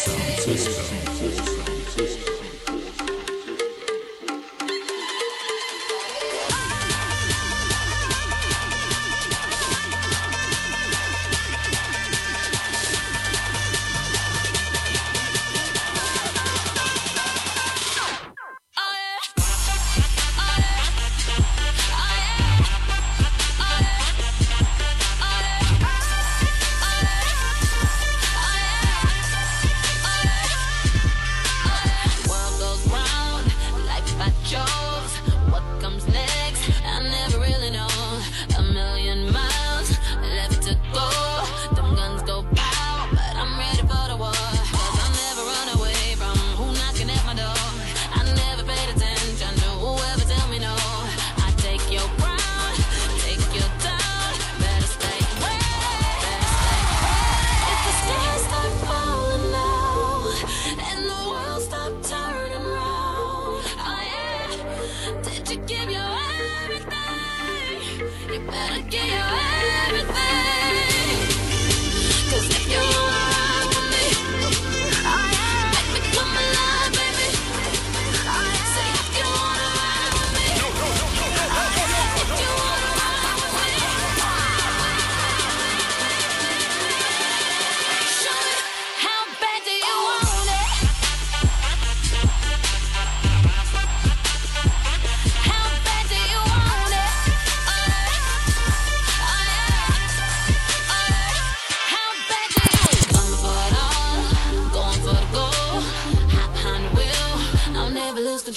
System. 0.00 0.56
System. 0.56 1.19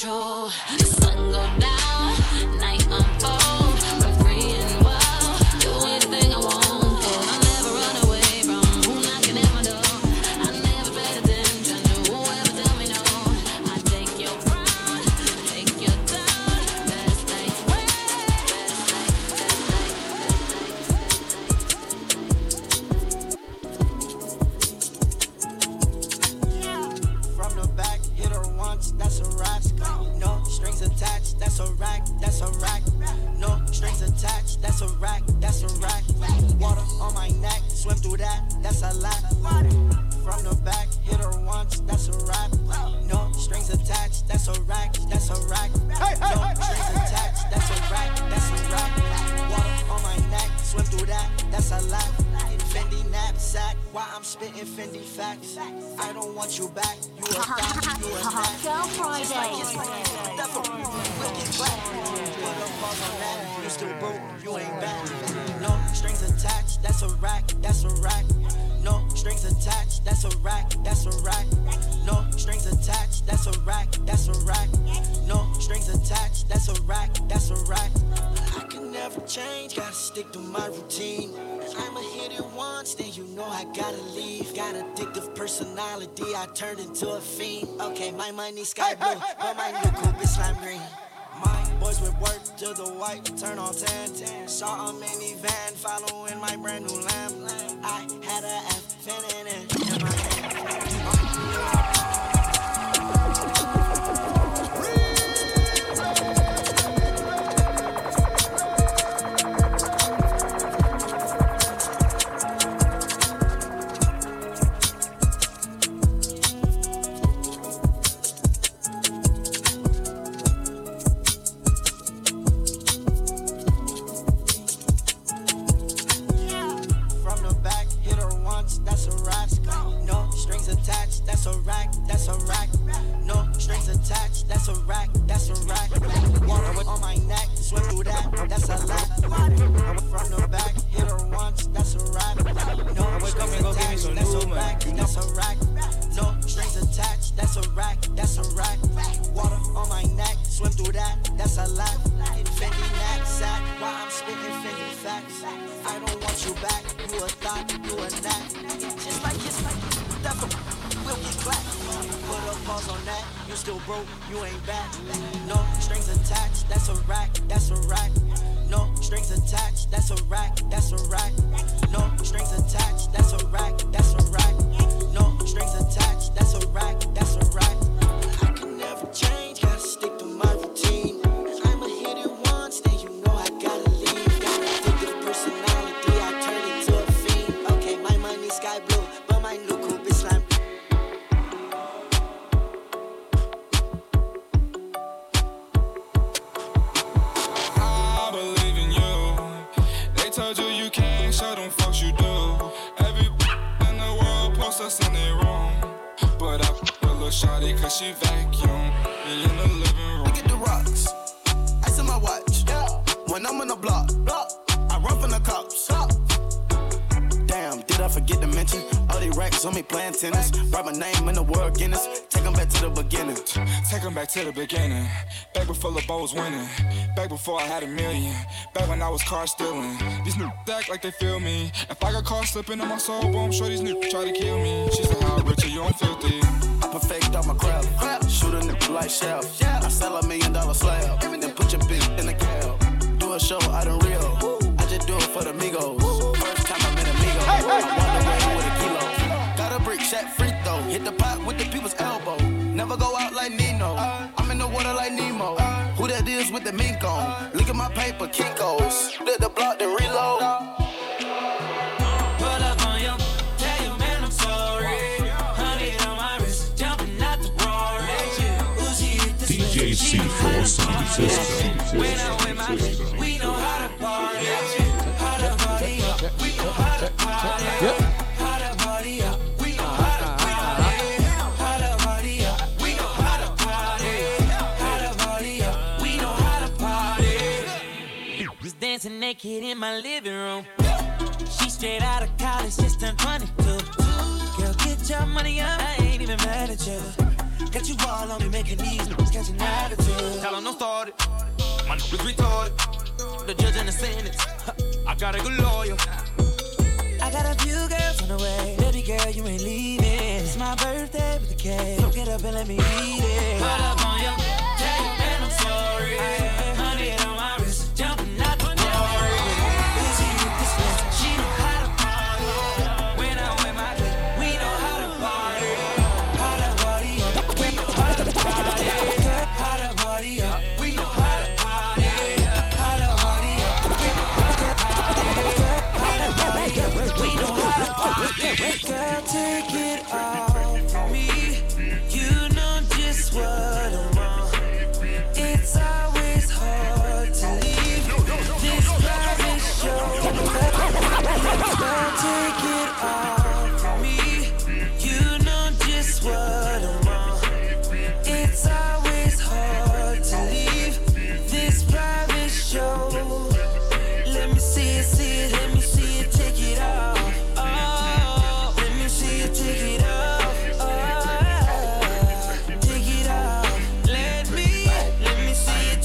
Money 0.02 0.54
sky 88.96 89.14
blue, 89.14 89.22
but 89.40 89.58
my 89.58 89.72
new 89.72 89.92
coupe 89.92 90.24
is 90.24 90.36
slime 90.36 90.56
green. 90.62 90.82
My 91.44 91.70
boys 91.80 92.00
with 92.00 92.18
work 92.20 92.44
to 92.58 92.74
the 92.74 92.90
white, 92.94 93.26
turn 93.38 93.58
on 93.58 93.74
10. 93.74 94.48
Saw 94.48 94.90
a 94.90 94.94
minivan 94.94 95.72
following 95.74 96.40
my 96.40 96.56
brand 96.56 96.86
new 96.86 97.02
lamp. 97.02 97.34
I 97.84 98.08
had 98.24 98.44
a 98.44 98.73
mention? 218.54 218.82
All 219.10 219.20
these 219.20 219.36
racks 219.36 219.66
on 219.66 219.74
me 219.74 219.84
playing 219.84 220.14
tennis. 220.14 220.52
Write 220.72 220.86
my 220.86 220.92
name 220.92 221.30
in 221.30 221.36
the 221.36 221.44
world 221.44 221.78
Guinness. 221.78 222.22
Take 222.30 222.44
them 222.44 222.54
back 222.54 222.70
to 222.70 222.82
the 222.82 222.90
beginning. 222.90 223.38
Take 223.90 224.02
them 224.02 224.14
back 224.14 224.28
to 224.30 224.46
the 224.46 224.52
beginning. 224.52 225.08
Back 225.54 225.68
before 225.68 225.92
the 225.92 226.04
was 226.10 226.34
winning. 226.34 226.68
Back 227.16 227.30
before 227.30 227.60
I 227.60 227.64
had 227.64 227.84
a 227.84 227.88
million. 227.88 228.36
Back 228.74 228.88
when 228.90 229.02
I 229.02 229.10
was 229.10 229.24
car 229.24 229.48
stealing. 229.48 229.98
These 230.24 230.38
new 230.38 230.52
act 230.72 230.90
like 230.90 231.02
they 231.02 231.12
feel 231.12 231.40
me. 231.40 231.72
If 231.90 232.04
I 232.04 232.12
got 232.12 232.26
caught 232.26 232.46
slipping 232.46 232.80
in 232.80 232.88
my 232.88 232.98
soul, 232.98 233.32
boom, 233.32 233.52
sure 233.52 233.68
these 233.68 233.82
new 233.82 234.00
try 234.10 234.26
to 234.26 234.32
kill 234.32 234.58
me. 234.60 234.90
She 234.96 235.04
said, 235.04 235.22
How 235.24 235.38
rich 235.38 235.64
are 235.66 235.68
you? 235.68 235.84
I'm 235.84 235.94
filthy. 235.94 236.40
I 236.84 236.90
perfect 236.92 237.36
all 237.36 237.44
my 237.44 237.56
craft. 237.56 238.30
Shoot 238.30 238.54
a 238.54 238.60
nigga 238.60 238.90
like 238.90 239.10
chef. 239.10 239.62
I 239.64 239.90
sell 239.90 240.18
a 240.18 240.28
million 240.28 240.54
dollar 240.54 240.74
slab. 240.74 241.22
Then 241.22 241.52
put 241.52 241.72
your 241.74 241.82
bitch 241.82 242.20
in 242.20 242.26
the 242.26 242.34
cab. 242.34 243.20
Do 243.20 243.34
a 243.34 243.40
show 243.40 243.62
out 243.72 243.88
in 243.88 244.00
Rio. 244.00 244.38
I 244.78 244.86
just 244.86 245.08
do 245.08 245.16
it 245.16 245.24
for 245.24 245.44
the 245.44 245.54
Migos. 245.54 246.38
First 246.38 246.68
time 246.68 246.82
I 246.82 246.96
met 246.96 247.08
Amigos. 247.08 247.48
I 247.48 247.60
walked 247.68 247.86
away 247.86 248.16
with 248.16 248.16
a 248.16 248.24
kilo. 248.24 248.33
Got 250.14 250.26
a 250.26 250.38
brick, 250.38 250.38
shot 250.38 250.38
free 250.38 250.54
throw. 250.64 250.78
Hit 250.92 251.04
the 251.06 251.12
pot 251.12 251.44
with 251.44 251.58
the 251.58 251.66
people's 251.66 251.96
elbow. 251.98 252.38
Never 252.38 252.96
go 252.96 253.18
out 253.18 253.34
like 253.34 253.52
Nino. 253.52 253.96
I'm 254.38 254.52
in 254.52 254.60
the 254.60 254.68
water 254.68 254.94
like 254.94 255.12
Nemo. 255.12 255.56
Who 255.98 256.08
that 256.08 256.28
is 256.28 256.52
with 256.52 256.64
the 256.64 256.72
mink 256.74 257.04
on? 257.04 257.52
Look 257.54 257.68
at 257.70 257.76
my 257.76 257.90
paper, 257.94 258.28
Kinko's. 258.28 259.18
Let 259.26 259.40
the 259.40 259.50
block, 259.50 259.80
then 259.80 259.90
reload. 259.90 260.42
Pull 262.38 262.64
up 262.70 262.86
on 262.86 263.02
you, 263.02 263.16
tell 263.58 263.84
your 263.86 263.98
man 263.98 264.24
I'm 264.24 264.32
sorry. 264.32 265.18
Honey 265.58 265.98
on 266.06 266.18
my 266.18 266.38
wrist, 266.38 266.78
jumping 266.78 267.20
out 267.22 267.42
the 267.42 267.50
Rory. 267.64 268.06
Uzi 268.86 269.18
hit 269.18 269.38
the 269.40 269.46
DJ 269.46 269.96
switch, 269.96 269.98
she 269.98 270.18
know 270.18 270.24
how 270.26 270.62
C4 270.62 270.68
Sound. 270.68 271.08
System. 271.08 272.00
When 272.00 272.20
I'm 272.20 272.38
with 272.38 272.58
my 272.58 272.76
bitch, 272.76 273.20
we 273.20 273.38
know 273.40 273.54
how 273.54 273.88
to 273.88 273.94
party. 273.98 274.46
How 275.18 275.38
to 275.38 275.50
party 275.64 276.02
up, 276.04 276.22
we 276.42 276.50
know 276.58 276.72
how 276.72 276.98
to 277.02 277.10
party. 277.18 277.66
How 278.38 278.58
to 278.60 278.70
party 278.84 279.22
up, 279.24 279.33
naked 289.44 289.64
in 289.64 289.78
my 289.78 290.00
living 290.00 290.34
room. 290.34 290.66
She 291.40 291.70
straight 291.70 292.02
out 292.02 292.24
of 292.24 292.38
college, 292.38 292.76
just 292.78 293.00
turned 293.00 293.18
22. 293.20 293.64
Girl, 293.64 294.74
get 294.86 295.10
your 295.10 295.26
money 295.28 295.60
up. 295.60 295.80
I 295.82 295.96
ain't 296.00 296.22
even 296.22 296.38
mad 296.38 296.70
at 296.70 296.86
you. 296.88 297.00
Got 297.72 297.90
you 297.90 297.96
all 298.08 298.32
on 298.32 298.42
me, 298.42 298.50
making 298.50 298.78
these 298.78 299.02
niggas 299.02 299.34
catch 299.34 299.50
an 299.50 299.62
attitude. 299.62 300.42
Tell 300.42 300.54
them 300.56 300.64
don't 300.64 300.76
start 300.76 301.10
it. 301.10 301.16
My 301.88 301.96
niggas 301.98 302.24
retarded. 302.32 303.48
The 303.48 303.54
judge 303.56 303.76
and 303.76 303.88
the 303.88 303.92
sentence. 303.92 304.38
I 305.08 305.16
gotta 305.16 305.40
go 305.40 305.50
loyal. 305.50 305.98
I 307.22 307.32
got 307.32 307.46
a 307.46 307.56
few 307.64 307.76
girls 307.76 308.22
on 308.22 308.30
the 308.30 308.38
way. 308.38 308.76
Baby 308.80 309.02
girl, 309.02 309.30
you 309.30 309.46
ain't 309.48 309.64
leaving. 309.64 310.06
It's 310.06 310.58
my 310.58 310.76
birthday 310.76 311.40
with 311.40 311.50
the 311.50 311.56
cake. 311.56 312.00
So 312.00 312.10
get 312.12 312.28
up 312.30 312.44
and 312.44 312.54
let 312.54 312.68
me 312.68 312.76
eat 312.76 313.24
it. 313.24 313.60
Pull 313.60 313.68
up 313.68 314.06
on 314.06 314.20
you. 314.22 314.34
Tell 314.78 315.00
you 315.04 315.12
man 315.20 315.44
I'm 315.44 315.52
sorry. 315.52 316.18
Honey 316.78 317.23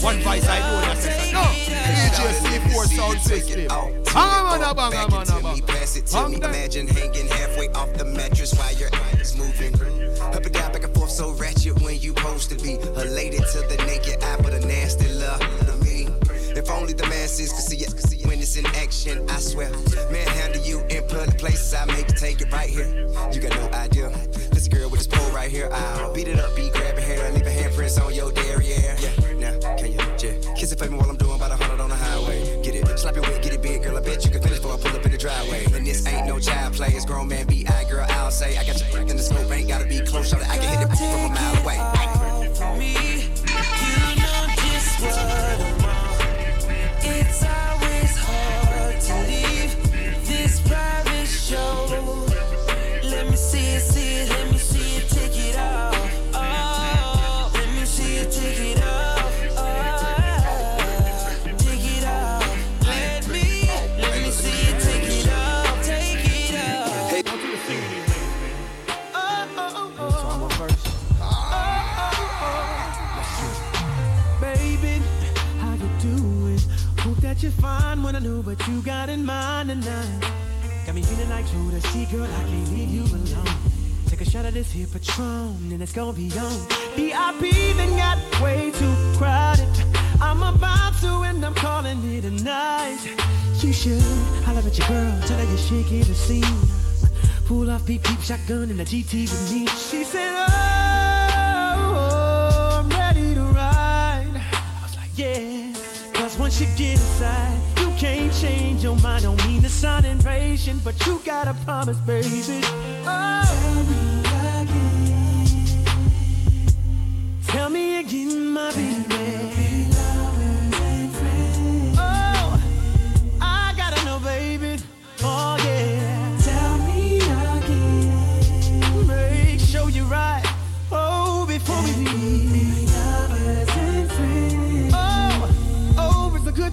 One 0.08 0.20
voice 0.20 0.48
I 0.48 0.58
know 0.60 0.78
it 0.78 0.88
off. 0.88 0.94
that 0.94 1.02
says, 1.02 1.16
Take 1.18 1.32
no, 1.34 1.40
it 1.40 1.68
off. 1.76 1.92
DJ 2.16 2.32
C4 2.40 2.84
sound 2.96 3.20
system. 3.20 3.66
Bang 3.68 4.46
on 4.46 4.62
a 4.62 4.74
bang 4.74 4.90
Back 4.90 5.12
on 5.12 5.18
a 5.18 5.20
into 5.20 5.37
to 6.10 6.28
me. 6.28 6.36
Imagine 6.36 6.86
hanging 6.86 7.26
halfway 7.28 7.68
off 7.70 7.92
the 7.94 8.04
mattress 8.04 8.54
while 8.54 8.72
your 8.74 8.90
ass 8.92 9.36
moving. 9.36 9.74
Up 10.20 10.44
and 10.44 10.52
down, 10.52 10.72
back 10.72 10.84
and 10.84 10.94
forth, 10.94 11.10
so 11.10 11.32
ratchet 11.32 11.80
when 11.82 11.98
you 12.00 12.14
supposed 12.14 12.50
to 12.50 12.56
be. 12.56 12.74
Elated 12.74 13.44
to 13.52 13.60
the 13.68 13.76
naked 13.86 14.22
eye, 14.22 14.36
but 14.42 14.52
a 14.52 14.60
nasty 14.60 15.08
love 15.14 15.40
to 15.40 15.76
me. 15.84 16.06
If 16.56 16.70
only 16.70 16.92
the 16.92 17.06
masses 17.06 17.52
could 17.52 17.64
see 17.64 17.78
it, 17.78 17.90
could 17.94 18.08
see 18.08 18.18
it 18.20 18.26
when 18.26 18.40
it's 18.40 18.56
in 18.56 18.66
action, 18.66 19.28
I 19.30 19.38
swear. 19.38 19.70
Manhandle 20.10 20.62
you 20.64 20.80
in 20.90 21.06
public 21.08 21.38
places, 21.38 21.72
I 21.74 21.84
make 21.86 22.08
you 22.08 22.14
take 22.14 22.40
it 22.40 22.50
right 22.52 22.68
here. 22.68 22.88
You 23.32 23.40
got 23.40 23.54
no 23.56 23.68
idea. 23.78 24.10
This 24.50 24.66
girl 24.66 24.90
with 24.90 25.00
this 25.00 25.06
pole 25.06 25.30
right 25.30 25.50
here, 25.50 25.68
I'll 25.72 26.12
beat 26.14 26.28
it 26.28 26.40
up, 26.40 26.54
be 26.56 26.70
grabbing 26.70 27.04
hair, 27.04 27.30
leave 27.32 27.46
a 27.46 27.50
handprints 27.50 28.02
on 28.04 28.14
your 28.14 28.32
derriere. 28.32 28.96
Yeah, 28.98 29.34
now, 29.38 29.76
can 29.76 29.92
you 29.92 29.98
just 30.18 30.56
kiss 30.56 30.72
it 30.72 30.78
for 30.78 30.90
me 30.90 30.96
while 30.96 31.08
I'm 31.08 31.16
doing 31.16 31.36
about 31.36 31.52
a 31.52 31.56
hundred 31.56 31.77
slap 32.98 33.16
it 33.16 33.22
wet, 33.22 33.42
get 33.42 33.52
it 33.54 33.62
big, 33.62 33.82
girl. 33.82 33.96
I 33.96 34.00
bet 34.00 34.24
you 34.24 34.30
can 34.30 34.42
finish 34.42 34.58
before 34.58 34.74
I 34.74 34.76
pull 34.78 34.96
up 34.96 35.04
in 35.04 35.12
the 35.12 35.18
driveway. 35.18 35.64
And 35.72 35.86
this 35.86 36.06
ain't 36.06 36.26
no 36.26 36.38
child 36.38 36.74
play, 36.74 36.88
it's 36.88 37.04
grown 37.04 37.28
man 37.28 37.46
B.I. 37.46 37.84
Girl, 37.84 38.06
I'll 38.08 38.30
say 38.30 38.56
I 38.56 38.64
got 38.64 38.80
your 38.80 39.00
in 39.02 39.16
the 39.16 39.22
scope, 39.22 39.50
ain't 39.50 39.68
gotta 39.68 39.86
be 39.86 40.00
close, 40.00 40.32
shawty. 40.32 40.48
I 40.48 40.58
can 40.58 40.68
hit 40.68 40.88
it 40.88 40.96
from 40.96 41.24
a 41.24 41.34
mile 41.34 41.62
away. 41.62 43.07
Fine 77.60 78.02
when 78.02 78.14
I 78.14 78.20
know 78.20 78.40
what 78.42 78.66
you 78.68 78.80
got 78.82 79.08
in 79.08 79.24
mind 79.24 79.68
tonight. 79.68 80.20
Got 80.86 80.94
me 80.94 81.02
feeling 81.02 81.28
like 81.28 81.44
Jodeci, 81.46 82.10
girl, 82.10 82.24
I 82.24 82.44
can't 82.44 82.70
leave 82.70 82.88
you 82.88 83.02
alone. 83.02 83.46
Take 84.06 84.20
a 84.20 84.24
shot 84.24 84.46
of 84.46 84.54
this 84.54 84.70
here 84.70 84.86
Patron, 84.86 85.72
and 85.72 85.82
it's 85.82 85.92
gonna 85.92 86.12
be 86.12 86.30
on. 86.38 86.58
VIP 86.96 87.52
then 87.76 87.96
got 87.96 88.18
way 88.40 88.70
too 88.70 88.94
crowded. 89.16 89.68
I'm 90.20 90.42
about 90.42 90.94
to, 91.00 91.22
and 91.28 91.44
I'm 91.44 91.54
calling 91.54 91.98
it 92.14 92.24
a 92.24 92.30
night. 92.30 93.00
You 93.60 93.72
should 93.72 94.00
holler 94.44 94.60
at 94.60 94.78
your 94.78 94.88
girl, 94.88 95.20
tell 95.26 95.38
her 95.38 95.44
you're 95.44 95.58
shaking 95.58 96.04
the 96.04 96.14
scene. 96.14 96.44
Pull 97.46 97.70
off 97.70 97.84
beep 97.86 98.02
beep 98.04 98.20
shotgun 98.20 98.70
in 98.70 98.76
the 98.76 98.84
GT 98.84 99.22
with 99.22 99.52
me. 99.52 99.66
She 99.66 100.04
said, 100.04 100.32
Oh, 100.32 100.77
you 106.60 106.66
get 106.76 106.92
inside, 106.92 107.60
you 107.78 107.88
can't 107.96 108.32
change 108.32 108.82
your 108.82 108.96
mind. 108.96 109.22
Don't 109.22 109.46
mean 109.46 109.62
to 109.62 109.68
sound 109.68 110.04
impatient, 110.04 110.82
but 110.82 110.94
you 111.06 111.20
gotta 111.24 111.54
promise, 111.64 111.98
baby. 111.98 112.60
Oh, 113.06 113.42
tell 113.62 113.84
me 113.84 114.00
again. 114.62 115.84
Tell 117.46 117.70
me 117.70 118.00
again, 118.00 118.48
my 118.48 118.72
baby. 118.72 119.47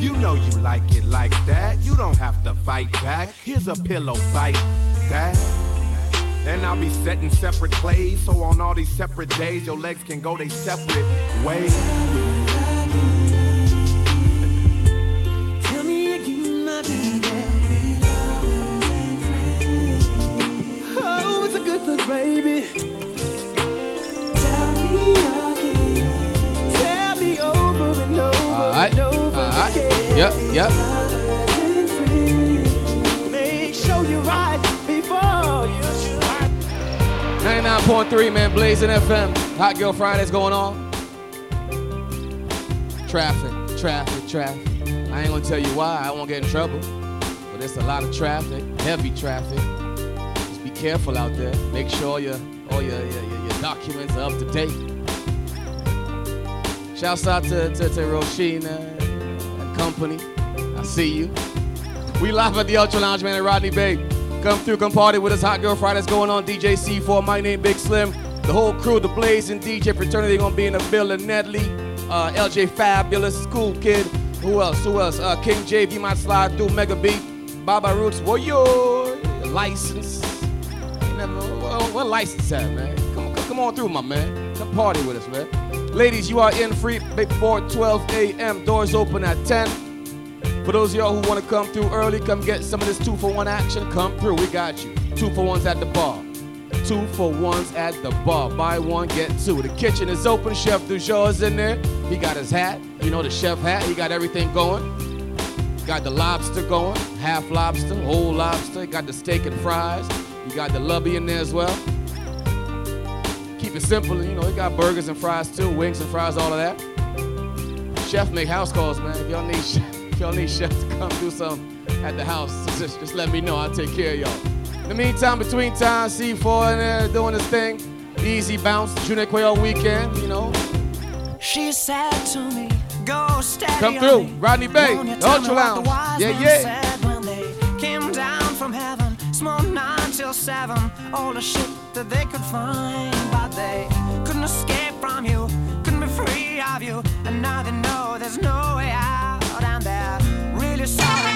You 0.00 0.16
know 0.16 0.32
you 0.32 0.50
like 0.62 0.96
it 0.96 1.04
like 1.04 1.32
that. 1.44 1.78
You 1.80 1.94
don't 1.94 2.16
have 2.16 2.42
to 2.44 2.54
fight 2.54 2.90
back. 2.94 3.34
Here's 3.44 3.68
a 3.68 3.74
pillow 3.74 4.14
fight 4.32 4.54
that. 5.10 5.36
And 6.46 6.64
I'll 6.64 6.74
be 6.74 6.88
setting 6.88 7.28
separate 7.28 7.72
plays. 7.72 8.18
So 8.20 8.42
on 8.42 8.62
all 8.62 8.74
these 8.74 8.88
separate 8.88 9.28
days, 9.36 9.66
your 9.66 9.76
legs 9.76 10.02
can 10.02 10.20
go 10.20 10.38
they 10.38 10.48
separate 10.48 11.04
ways. 11.44 12.29
Blazing 38.70 38.90
FM. 38.90 39.36
Hot 39.56 39.76
Girl 39.76 39.92
Fridays 39.92 40.30
going 40.30 40.52
on. 40.52 40.92
Traffic, 43.08 43.50
traffic, 43.76 44.28
traffic. 44.28 44.64
I 45.10 45.22
ain't 45.22 45.30
gonna 45.30 45.44
tell 45.44 45.58
you 45.58 45.66
why, 45.74 46.00
I 46.04 46.12
won't 46.12 46.28
get 46.28 46.44
in 46.44 46.50
trouble. 46.50 46.78
But 47.50 47.64
it's 47.64 47.76
a 47.76 47.80
lot 47.80 48.04
of 48.04 48.14
traffic, 48.14 48.62
heavy 48.82 49.10
traffic. 49.10 49.58
Just 50.36 50.62
be 50.62 50.70
careful 50.70 51.18
out 51.18 51.36
there. 51.36 51.52
Make 51.72 51.88
sure 51.88 52.20
your 52.20 52.38
all 52.70 52.80
your, 52.80 52.96
your, 52.96 53.24
your, 53.24 53.60
documents 53.60 54.14
are 54.14 54.30
up 54.30 54.38
to 54.38 54.48
date. 54.52 54.70
Shouts 56.96 57.26
out 57.26 57.42
to, 57.42 57.74
to, 57.74 57.88
to 57.88 58.00
Roshina 58.02 58.78
and 59.00 59.76
company. 59.76 60.16
I 60.78 60.84
see 60.84 61.12
you. 61.12 61.34
We 62.22 62.30
live 62.30 62.56
at 62.56 62.68
the 62.68 62.76
Ultra 62.76 63.00
Lounge, 63.00 63.24
man, 63.24 63.34
at 63.34 63.42
Rodney 63.42 63.70
Bay. 63.70 63.96
Come 64.44 64.60
through, 64.60 64.76
come 64.76 64.92
party 64.92 65.18
with 65.18 65.32
us. 65.32 65.42
Hot 65.42 65.60
Girl 65.60 65.74
Fridays 65.74 66.06
going 66.06 66.30
on. 66.30 66.46
DJ 66.46 66.74
C4, 66.74 67.26
my 67.26 67.40
name 67.40 67.60
Big 67.62 67.74
Slim. 67.74 68.14
The 68.42 68.52
whole 68.52 68.74
crew, 68.74 68.96
of 68.96 69.02
the 69.02 69.08
Blazing 69.08 69.60
DJ 69.60 69.96
fraternity, 69.96 70.36
gonna 70.36 70.54
be 70.54 70.66
in 70.66 70.72
the 70.72 70.86
building. 70.90 71.20
Nedley, 71.20 71.64
uh, 72.10 72.32
LJ 72.32 72.70
Fabulous, 72.70 73.40
School 73.42 73.74
Kid. 73.76 74.06
Who 74.42 74.60
else? 74.60 74.82
Who 74.84 75.00
else? 75.00 75.18
Uh, 75.20 75.36
King 75.42 75.62
JV 75.64 76.00
might 76.00 76.16
slide 76.16 76.56
through. 76.56 76.70
Mega 76.70 76.96
Beat, 76.96 77.20
Baba 77.64 77.94
Roots, 77.94 78.20
Warrior, 78.20 79.16
license. 79.46 80.20
Never, 81.16 81.40
what, 81.60 81.92
what 81.92 82.06
license 82.06 82.50
at, 82.52 82.72
man? 82.72 82.96
Come, 83.14 83.34
come, 83.34 83.44
come 83.48 83.60
on 83.60 83.76
through, 83.76 83.90
my 83.90 84.00
man. 84.00 84.56
Come 84.56 84.74
party 84.74 85.02
with 85.02 85.16
us, 85.16 85.28
man. 85.28 85.86
Ladies, 85.88 86.30
you 86.30 86.40
are 86.40 86.52
in 86.60 86.72
free 86.72 86.98
before 87.16 87.60
12 87.68 88.10
a.m. 88.12 88.64
Doors 88.64 88.94
open 88.94 89.24
at 89.24 89.36
10. 89.46 90.64
For 90.64 90.72
those 90.72 90.92
of 90.92 90.98
y'all 90.98 91.20
who 91.20 91.28
want 91.28 91.42
to 91.42 91.48
come 91.48 91.66
through 91.72 91.88
early, 91.90 92.20
come 92.20 92.40
get 92.40 92.62
some 92.64 92.80
of 92.80 92.86
this 92.86 92.98
two 92.98 93.16
for 93.16 93.32
one 93.32 93.48
action. 93.48 93.90
Come 93.90 94.16
through, 94.18 94.34
we 94.36 94.46
got 94.48 94.84
you. 94.84 94.94
Two 95.16 95.30
for 95.34 95.44
ones 95.44 95.66
at 95.66 95.80
the 95.80 95.86
bar. 95.86 96.22
Two 96.90 97.06
for 97.12 97.30
ones 97.30 97.72
at 97.76 97.94
the 98.02 98.10
bar. 98.26 98.50
Buy 98.50 98.80
one, 98.80 99.06
get 99.06 99.30
two. 99.38 99.62
The 99.62 99.68
kitchen 99.76 100.08
is 100.08 100.26
open. 100.26 100.56
Chef 100.56 100.80
Dujour 100.88 101.30
is 101.30 101.40
in 101.40 101.54
there. 101.54 101.76
He 102.08 102.16
got 102.16 102.36
his 102.36 102.50
hat, 102.50 102.80
you 103.00 103.12
know, 103.12 103.22
the 103.22 103.30
chef 103.30 103.60
hat. 103.60 103.84
He 103.84 103.94
got 103.94 104.10
everything 104.10 104.52
going. 104.52 104.82
Got 105.86 106.02
the 106.02 106.10
lobster 106.10 106.64
going, 106.64 106.96
half 107.20 107.48
lobster, 107.48 107.94
whole 108.02 108.32
lobster. 108.32 108.86
Got 108.86 109.06
the 109.06 109.12
steak 109.12 109.46
and 109.46 109.54
fries. 109.60 110.04
You 110.48 110.56
got 110.56 110.72
the 110.72 110.80
lubby 110.80 111.14
in 111.14 111.26
there 111.26 111.38
as 111.38 111.54
well. 111.54 111.72
Keep 113.60 113.76
it 113.76 113.82
simple, 113.82 114.20
you 114.24 114.34
know. 114.34 114.48
He 114.48 114.56
got 114.56 114.76
burgers 114.76 115.06
and 115.06 115.16
fries 115.16 115.48
too, 115.48 115.70
wings 115.70 116.00
and 116.00 116.10
fries, 116.10 116.36
all 116.36 116.52
of 116.52 116.58
that. 116.58 116.76
Chef 118.08 118.32
make 118.32 118.48
house 118.48 118.72
calls, 118.72 118.98
man. 118.98 119.16
If 119.16 119.30
y'all 119.30 119.46
need 119.46 119.64
chef, 119.64 119.94
if 120.12 120.18
y'all 120.18 120.32
need 120.32 120.50
chef 120.50 120.70
to 120.70 120.88
come 120.98 121.08
do 121.20 121.30
something 121.30 122.04
at 122.04 122.16
the 122.16 122.24
house, 122.24 122.50
just, 122.80 122.98
just 122.98 123.14
let 123.14 123.30
me 123.30 123.40
know. 123.40 123.54
I'll 123.54 123.70
take 123.70 123.94
care 123.94 124.14
of 124.14 124.18
y'all. 124.18 124.59
In 124.90 124.96
the 124.96 125.04
meantime, 125.04 125.38
between 125.38 125.72
time, 125.76 126.08
C4 126.08 126.72
in 126.72 126.78
there 126.78 127.00
uh, 127.02 127.06
doing 127.06 127.34
his 127.34 127.46
thing. 127.46 127.80
Easy 128.24 128.56
bounce, 128.56 128.92
Junior 129.06 129.24
Quail 129.24 129.54
weekend, 129.54 130.16
you 130.16 130.26
know. 130.26 130.52
She 131.38 131.70
said 131.70 132.10
to 132.32 132.50
me, 132.50 132.68
go 133.04 133.40
steady 133.40 133.72
Come 133.74 133.98
on 133.98 134.00
through. 134.00 134.34
Rodney 134.40 134.66
Bay, 134.66 134.96
the 134.96 135.28
Ultra 135.28 135.54
Lounge. 135.54 135.86
Yeah, 136.18 136.40
yeah. 136.40 136.82
said 136.82 137.04
when 137.04 137.22
they 137.22 137.54
came 137.78 138.10
down 138.10 138.42
from 138.56 138.72
heaven, 138.72 139.16
small 139.32 139.62
nine 139.62 140.10
till 140.10 140.32
seven, 140.32 140.90
all 141.14 141.34
the 141.34 141.40
shit 141.40 141.70
that 141.94 142.10
they 142.10 142.24
could 142.24 142.44
find, 142.50 143.14
but 143.30 143.50
they 143.50 143.86
couldn't 144.26 144.42
escape 144.42 144.94
from 145.00 145.24
you, 145.24 145.46
couldn't 145.84 146.00
be 146.00 146.08
free 146.08 146.60
of 146.60 146.82
you, 146.82 147.00
and 147.26 147.40
now 147.40 147.62
they 147.62 147.70
know 147.70 148.16
there's 148.18 148.38
no 148.38 148.74
way 148.76 148.90
out, 148.90 149.62
and 149.62 149.84
they're 149.84 150.18
really 150.58 150.86
sorry 150.86 151.29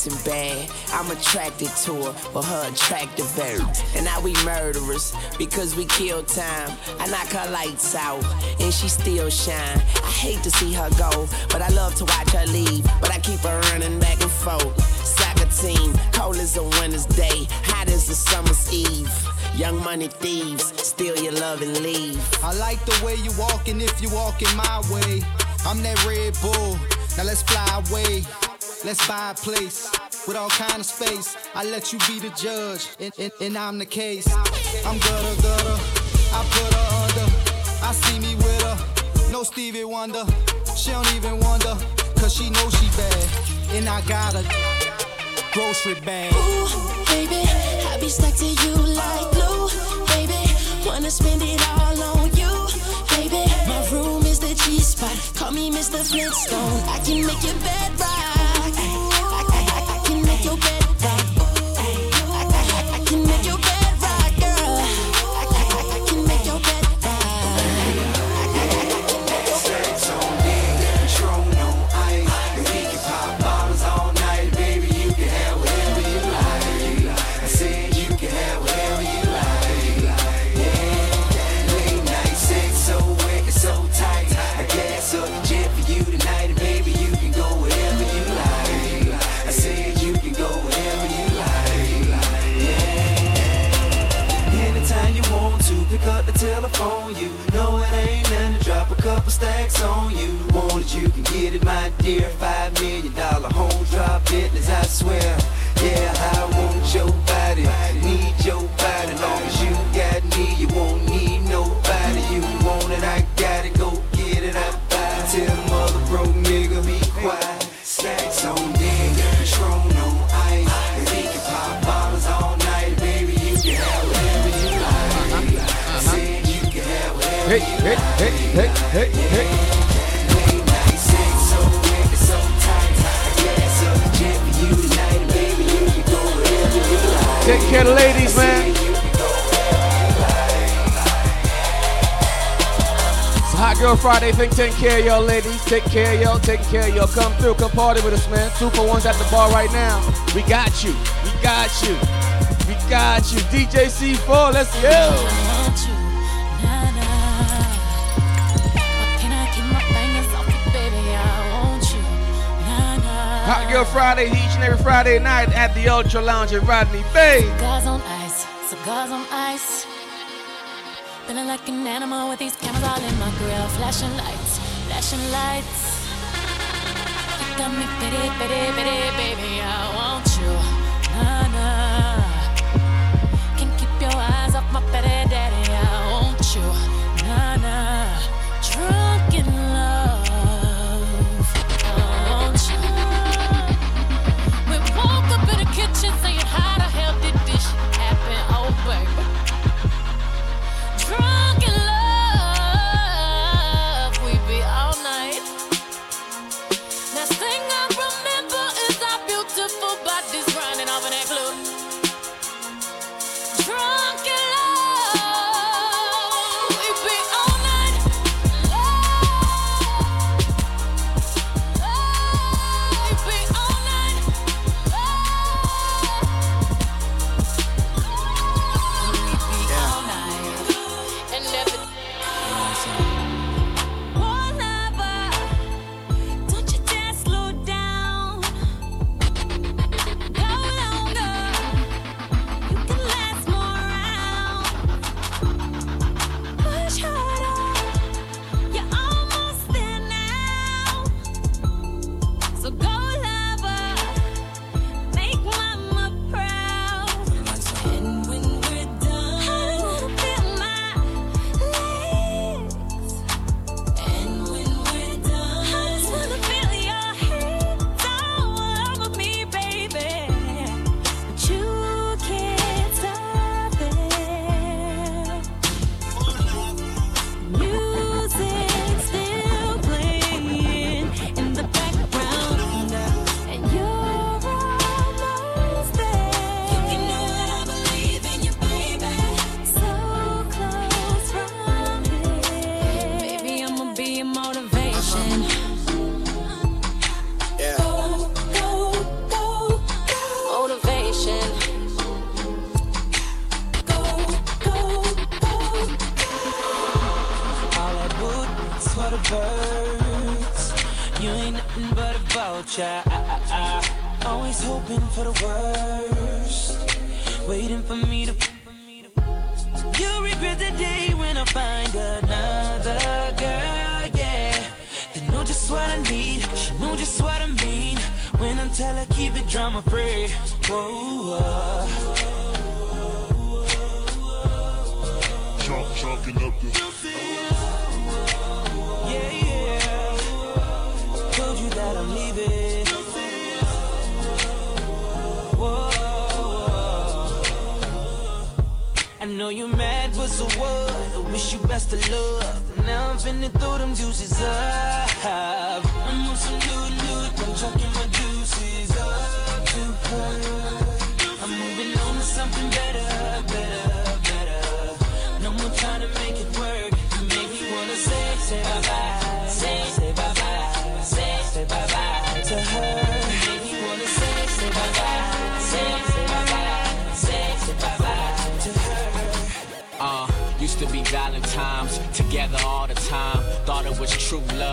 Jackson 0.00 0.32
bad. 0.32 0.70
I'm 0.92 1.10
attracted 1.10 1.68
to 1.84 1.94
her 2.04 2.12
for 2.12 2.42
her 2.42 2.68
attractive 2.68 3.26
verbs. 3.32 3.82
And 3.94 4.04
now 4.04 4.20
we 4.20 4.32
murderers 4.44 5.12
because 5.38 5.76
we 5.76 5.84
kill 5.86 6.22
time. 6.22 6.76
I 6.98 7.06
knock 7.08 7.28
her 7.28 7.50
lights 7.50 7.94
out 7.94 8.24
and 8.60 8.72
she 8.72 8.88
still 8.88 9.28
shine. 9.28 9.78
I 10.02 10.10
hate 10.10 10.42
to 10.42 10.50
see 10.50 10.72
her 10.72 10.88
go, 10.96 11.28
but 11.50 11.60
I 11.60 11.68
love 11.70 11.94
to 11.96 12.04
watch 12.04 12.30
her 12.30 12.46
leave. 12.46 12.84
But 13.00 13.10
I 13.10 13.18
keep 13.18 13.40
her 13.40 13.60
running 13.72 13.98
back 14.00 14.20
and 14.22 14.30
forth. 14.30 14.80
Soccer 15.04 15.50
team, 15.60 15.92
cold 16.12 16.36
as 16.36 16.56
a 16.56 16.62
winter's 16.62 17.06
day, 17.06 17.46
hot 17.64 17.88
as 17.88 18.08
a 18.08 18.14
summer's 18.14 18.72
eve. 18.72 19.10
Young 19.54 19.82
money 19.82 20.08
thieves, 20.08 20.72
steal 20.80 21.16
your 21.16 21.32
love 21.32 21.60
and 21.60 21.78
leave. 21.80 22.18
I 22.42 22.54
like 22.54 22.82
the 22.86 23.04
way 23.04 23.16
you 23.16 23.30
walking 23.38 23.80
if 23.80 24.00
you 24.00 24.08
walking 24.10 24.54
my 24.56 24.82
way. 24.90 25.22
I'm 25.66 25.82
that 25.82 26.02
Red 26.06 26.34
Bull, 26.40 26.78
now 27.18 27.24
let's 27.24 27.42
fly 27.42 27.82
away. 27.90 28.24
Let's 28.82 29.06
buy 29.06 29.32
a 29.32 29.34
place 29.34 29.90
with 30.26 30.36
all 30.38 30.48
kind 30.48 30.80
of 30.80 30.86
space. 30.86 31.36
I 31.54 31.64
let 31.64 31.92
you 31.92 31.98
be 32.08 32.18
the 32.18 32.30
judge, 32.30 32.88
and, 32.98 33.12
and, 33.18 33.30
and 33.38 33.58
I'm 33.58 33.78
the 33.78 33.84
case. 33.84 34.26
I'm 34.86 34.98
gutter 34.98 35.42
gutter, 35.42 35.76
I 36.32 36.40
put 36.48 36.72
her 36.72 36.88
under. 37.04 37.28
I 37.84 37.92
see 37.92 38.18
me 38.20 38.34
with 38.36 38.62
her, 38.62 39.32
no 39.32 39.42
Stevie 39.42 39.84
Wonder. 39.84 40.24
She 40.74 40.92
don't 40.92 41.14
even 41.14 41.40
wonder, 41.40 41.76
cause 42.16 42.34
she 42.34 42.48
knows 42.48 42.72
she 42.80 42.88
bad. 42.96 43.28
And 43.76 43.86
I 43.86 44.00
got 44.08 44.34
a 44.34 44.42
grocery 45.52 46.00
bag. 46.00 46.32
Ooh, 46.32 47.04
baby, 47.04 47.42
I 47.84 47.98
be 48.00 48.08
stuck 48.08 48.34
to 48.36 48.46
you 48.46 48.74
like 48.96 49.30
glue. 49.32 49.68
Baby, 50.06 50.40
wanna 50.86 51.10
spend 51.10 51.42
it 51.44 51.60
all 51.68 52.02
on 52.16 52.30
you. 52.32 52.48
Baby, 53.14 53.44
my 53.68 53.86
room 53.92 54.24
is 54.24 54.38
the 54.40 54.54
G 54.54 54.80
spot. 54.80 55.12
Call 55.36 55.52
me 55.52 55.70
Mr. 55.70 56.00
Flintstone. 56.00 56.80
I 56.88 56.98
can 57.04 57.26
make 57.26 57.44
your 57.44 57.54
bed 57.60 58.00
right. 58.00 58.19
dear 102.02 102.30
five 102.40 102.79
care 137.70 137.82
of 137.82 137.86
the 137.86 137.94
ladies, 137.94 138.36
man. 138.36 138.70
It's 143.36 143.54
Hot 143.54 143.76
Girl 143.78 143.94
Friday, 143.94 144.32
think 144.32 144.56
take 144.56 144.72
care 144.72 144.98
of 144.98 145.04
y'all 145.04 145.22
ladies, 145.22 145.64
take 145.66 145.84
care 145.84 146.14
of 146.14 146.20
y'all, 146.20 146.38
take 146.40 146.62
care 146.62 146.88
of 146.88 146.94
y'all. 146.96 147.06
Come 147.06 147.32
through, 147.34 147.54
come 147.54 147.70
party 147.70 148.02
with 148.02 148.14
us, 148.14 148.28
man. 148.28 148.50
Two 148.58 148.70
for 148.70 148.84
ones 148.88 149.06
at 149.06 149.14
the 149.14 149.30
bar 149.30 149.52
right 149.52 149.70
now. 149.70 150.00
We 150.34 150.42
got 150.42 150.82
you, 150.82 150.92
we 151.22 151.30
got 151.42 151.70
you, 151.86 151.94
we 152.66 152.74
got 152.90 153.30
you. 153.32 153.38
DJ 153.54 153.86
C4, 153.86 154.52
let's 154.52 154.74
go. 154.82 155.49
Hot 163.50 163.68
Girl 163.68 163.84
Friday 163.84 164.30
each 164.30 164.54
and 164.54 164.62
every 164.62 164.78
Friday 164.78 165.18
night 165.18 165.50
at 165.56 165.74
the 165.74 165.88
Ultra 165.88 166.22
Lounge 166.22 166.52
in 166.52 166.64
Rodney 166.66 167.02
Bay. 167.12 167.42
Cigars 167.58 167.84
on 167.84 168.00
ice, 168.22 168.46
cigars 168.70 169.10
on 169.10 169.26
ice. 169.32 169.84
Feeling 171.26 171.48
like 171.48 171.68
an 171.68 171.84
animal 171.84 172.28
with 172.28 172.38
these 172.38 172.54
cameras 172.54 172.84
all 172.84 173.02
in 173.02 173.18
my 173.18 173.28
grill. 173.38 173.66
Flashing 173.74 174.16
lights, 174.16 174.60
flashing 174.86 175.24
lights. 175.34 175.82
You 177.42 177.58
got 177.58 177.74
me 177.74 177.86
pity, 177.98 178.22
pity, 178.38 178.70
pity, 178.78 178.98
baby. 179.18 179.58
I 179.58 179.82
want 179.98 180.30
you. 180.38 180.54
Nah, 181.10 181.50
nah. 181.50 182.22
Can't 183.58 183.74
keep 183.76 183.90
your 184.00 184.14
eyes 184.14 184.54
off 184.54 184.70
my 184.70 184.80
petty 184.92 185.28
daddy. 185.28 185.72
I 185.72 186.12
want 186.12 186.54
you. 186.54 186.99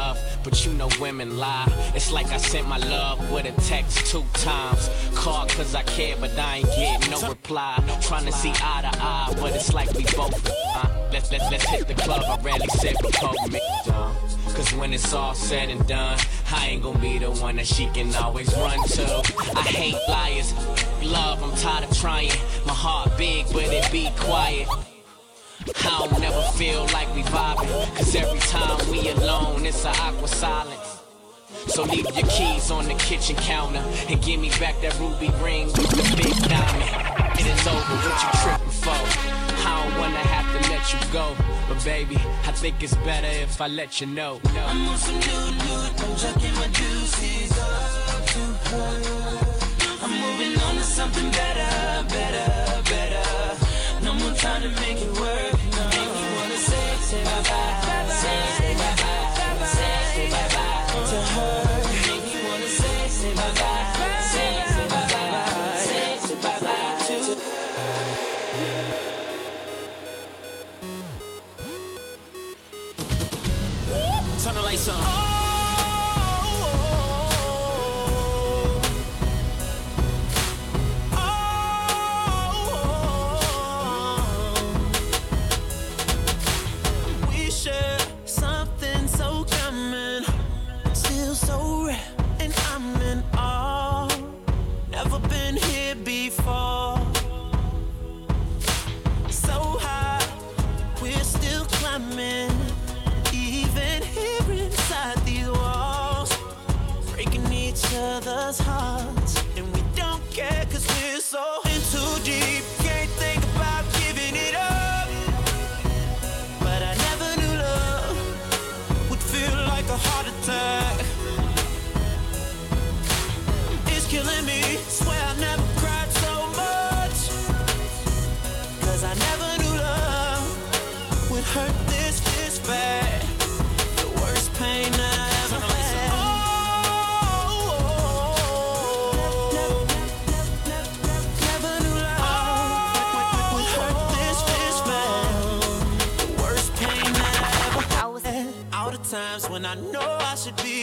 Love, 0.07 0.39
but 0.43 0.65
you 0.65 0.73
know 0.73 0.89
women 0.99 1.37
lie. 1.37 1.67
It's 1.95 2.11
like 2.11 2.27
I 2.27 2.37
sent 2.37 2.67
my 2.67 2.77
love 2.77 3.19
with 3.31 3.45
a 3.45 3.61
text 3.61 4.11
two 4.11 4.23
times. 4.33 4.89
Called 5.13 5.49
cause 5.49 5.75
I 5.75 5.83
care, 5.83 6.15
but 6.19 6.37
I 6.37 6.57
ain't 6.57 6.67
get 6.67 7.09
no 7.09 7.19
reply. 7.27 7.75
Trying 8.01 8.25
to 8.25 8.31
see 8.31 8.51
eye 8.51 8.81
to 8.87 8.93
eye, 9.01 9.33
but 9.41 9.53
it's 9.55 9.73
like 9.73 9.91
we 9.93 10.03
both. 10.15 10.35
Uh, 10.75 11.09
let's 11.11 11.31
let's 11.31 11.49
let's 11.51 11.65
hit 11.65 11.87
the 11.87 11.95
club. 11.95 12.23
I 12.25 12.41
rarely 12.41 12.67
said 12.81 12.95
before 13.01 13.33
me. 13.49 13.61
Uh, 13.87 14.13
Cause 14.55 14.73
when 14.73 14.91
it's 14.93 15.13
all 15.13 15.35
said 15.35 15.69
and 15.69 15.85
done, 15.87 16.17
I 16.51 16.67
ain't 16.67 16.81
gonna 16.81 16.99
be 16.99 17.19
the 17.19 17.31
one 17.31 17.57
that 17.57 17.67
she 17.67 17.85
can 17.87 18.15
always 18.15 18.51
run 18.55 18.79
to. 18.95 19.05
I 19.55 19.61
hate 19.61 19.99
liars. 20.07 20.53
Love, 21.03 21.43
I'm 21.43 21.55
tired 21.57 21.83
of 21.83 21.95
trying. 21.95 22.31
My 22.65 22.73
heart 22.73 23.17
big, 23.17 23.45
but 23.53 23.65
it 23.65 23.91
be 23.91 24.09
quiet. 24.17 24.67
I 25.75 26.07
don't 26.07 26.19
never 26.19 26.41
feel 26.57 26.85
like 26.93 27.13
we 27.15 27.23
vibing. 27.23 27.95
Cause 27.95 28.15
every 28.15 28.39
time 28.39 28.77
we 28.89 29.09
alone, 29.09 29.65
it's 29.65 29.83
a 29.85 29.89
awkward 29.89 30.29
silence. 30.29 31.01
So 31.67 31.83
leave 31.83 32.05
your 32.15 32.27
keys 32.27 32.71
on 32.71 32.85
the 32.85 32.93
kitchen 32.95 33.35
counter 33.35 33.83
and 34.09 34.21
give 34.23 34.39
me 34.39 34.49
back 34.59 34.79
that 34.81 34.97
ruby 34.99 35.29
ring 35.43 35.67
with 35.67 35.89
the 35.89 36.15
big 36.15 36.35
diamond. 36.49 37.39
It 37.39 37.45
is 37.45 37.67
over, 37.67 37.95
what 38.03 38.17
you 38.23 38.29
tripping 38.41 38.75
for? 38.81 38.99
I 39.67 39.83
don't 39.83 39.99
wanna 39.99 40.17
have 40.17 40.47
to 40.55 40.69
let 40.71 40.93
you 40.93 40.99
go. 41.11 41.35
But 41.67 41.83
baby, 41.83 42.15
I 42.45 42.51
think 42.53 42.81
it's 42.81 42.95
better 42.97 43.27
if 43.27 43.59
I 43.59 43.67
let 43.67 43.99
you 43.99 44.07
know. 44.07 44.39
I'm 44.45 44.87
on 44.87 44.97
some 44.97 45.19
new 45.19 45.43
loot, 45.63 45.91
I'm 46.03 46.15
chucking 46.15 46.55
my 46.55 46.67
juices 46.67 47.51
up 47.59 48.25
to. 48.25 48.41
I'm 50.03 50.11
moving 50.21 50.59
on 50.61 50.75
to 50.75 50.83
something 50.83 51.29
better, 51.31 52.07
better, 52.07 52.83
better. 52.83 54.03
No 54.03 54.13
more 54.13 54.33
trying 54.35 54.61
to 54.61 54.69
make 54.81 55.01
it 55.01 55.11
work. 55.19 55.56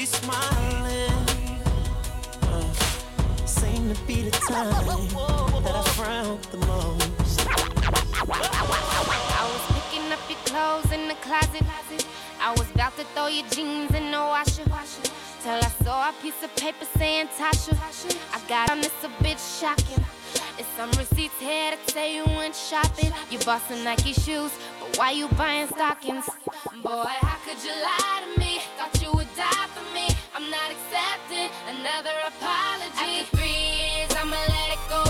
Smiling. 0.07 1.11
uh, 2.43 2.73
Seem 3.47 3.93
to 3.93 4.01
be 4.07 4.23
the 4.23 4.31
time 4.31 4.71
that 5.65 5.75
I 5.75 5.83
frown 5.97 6.39
the 6.51 6.59
most. 6.67 7.47
I 8.27 9.45
was 9.53 9.65
picking 9.75 10.13
up 10.13 10.21
your 10.29 10.39
clothes 10.45 10.93
in 10.93 11.09
the 11.09 11.15
closet. 11.17 11.63
I 12.41 12.51
was 12.53 12.71
about 12.75 12.97
to 12.99 13.05
throw 13.15 13.29
your 13.29 13.47
jeans 13.49 13.91
in 13.95 14.11
the 14.11 14.19
washer. 14.19 14.65
Till 15.43 15.53
I 15.55 15.69
saw 15.85 16.09
a 16.11 16.13
piece 16.23 16.43
of 16.43 16.55
paper 16.57 16.85
saying 16.97 17.29
Tasha. 17.39 17.77
I 18.33 18.41
got 18.49 18.71
on 18.71 18.81
this 18.81 18.93
a 19.05 19.23
bit 19.23 19.39
shocking. 19.39 20.05
It's 20.59 20.69
some 20.77 20.91
receipts 20.93 21.39
here 21.41 21.73
to 21.73 21.93
say 21.93 22.15
you 22.17 22.25
went 22.37 22.55
shopping. 22.55 23.13
You 23.31 23.39
bought 23.41 23.63
some 23.69 23.83
Nike 23.85 24.13
shoes, 24.13 24.53
but 24.81 24.97
why 24.99 25.11
you 25.13 25.29
buying 25.29 25.67
stockings? 25.69 26.27
Boy, 26.83 27.05
how 27.21 27.37
could 27.45 27.63
you 27.65 27.73
lie 27.73 28.23
to 28.25 28.41
me? 28.41 28.61
Thought 28.79 29.03
you 29.03 29.13
would 29.13 29.29
die 29.37 29.67
for 29.75 29.85
me. 29.94 29.94
I'm 30.37 30.51
not 30.51 30.67
accepting 30.67 31.47
another 31.71 32.11
apology. 32.27 32.91
After 32.99 33.37
three 33.37 33.55
years, 33.55 34.11
I'ma 34.19 34.35
let 34.35 34.69
it 34.75 34.83
go. 34.91 35.07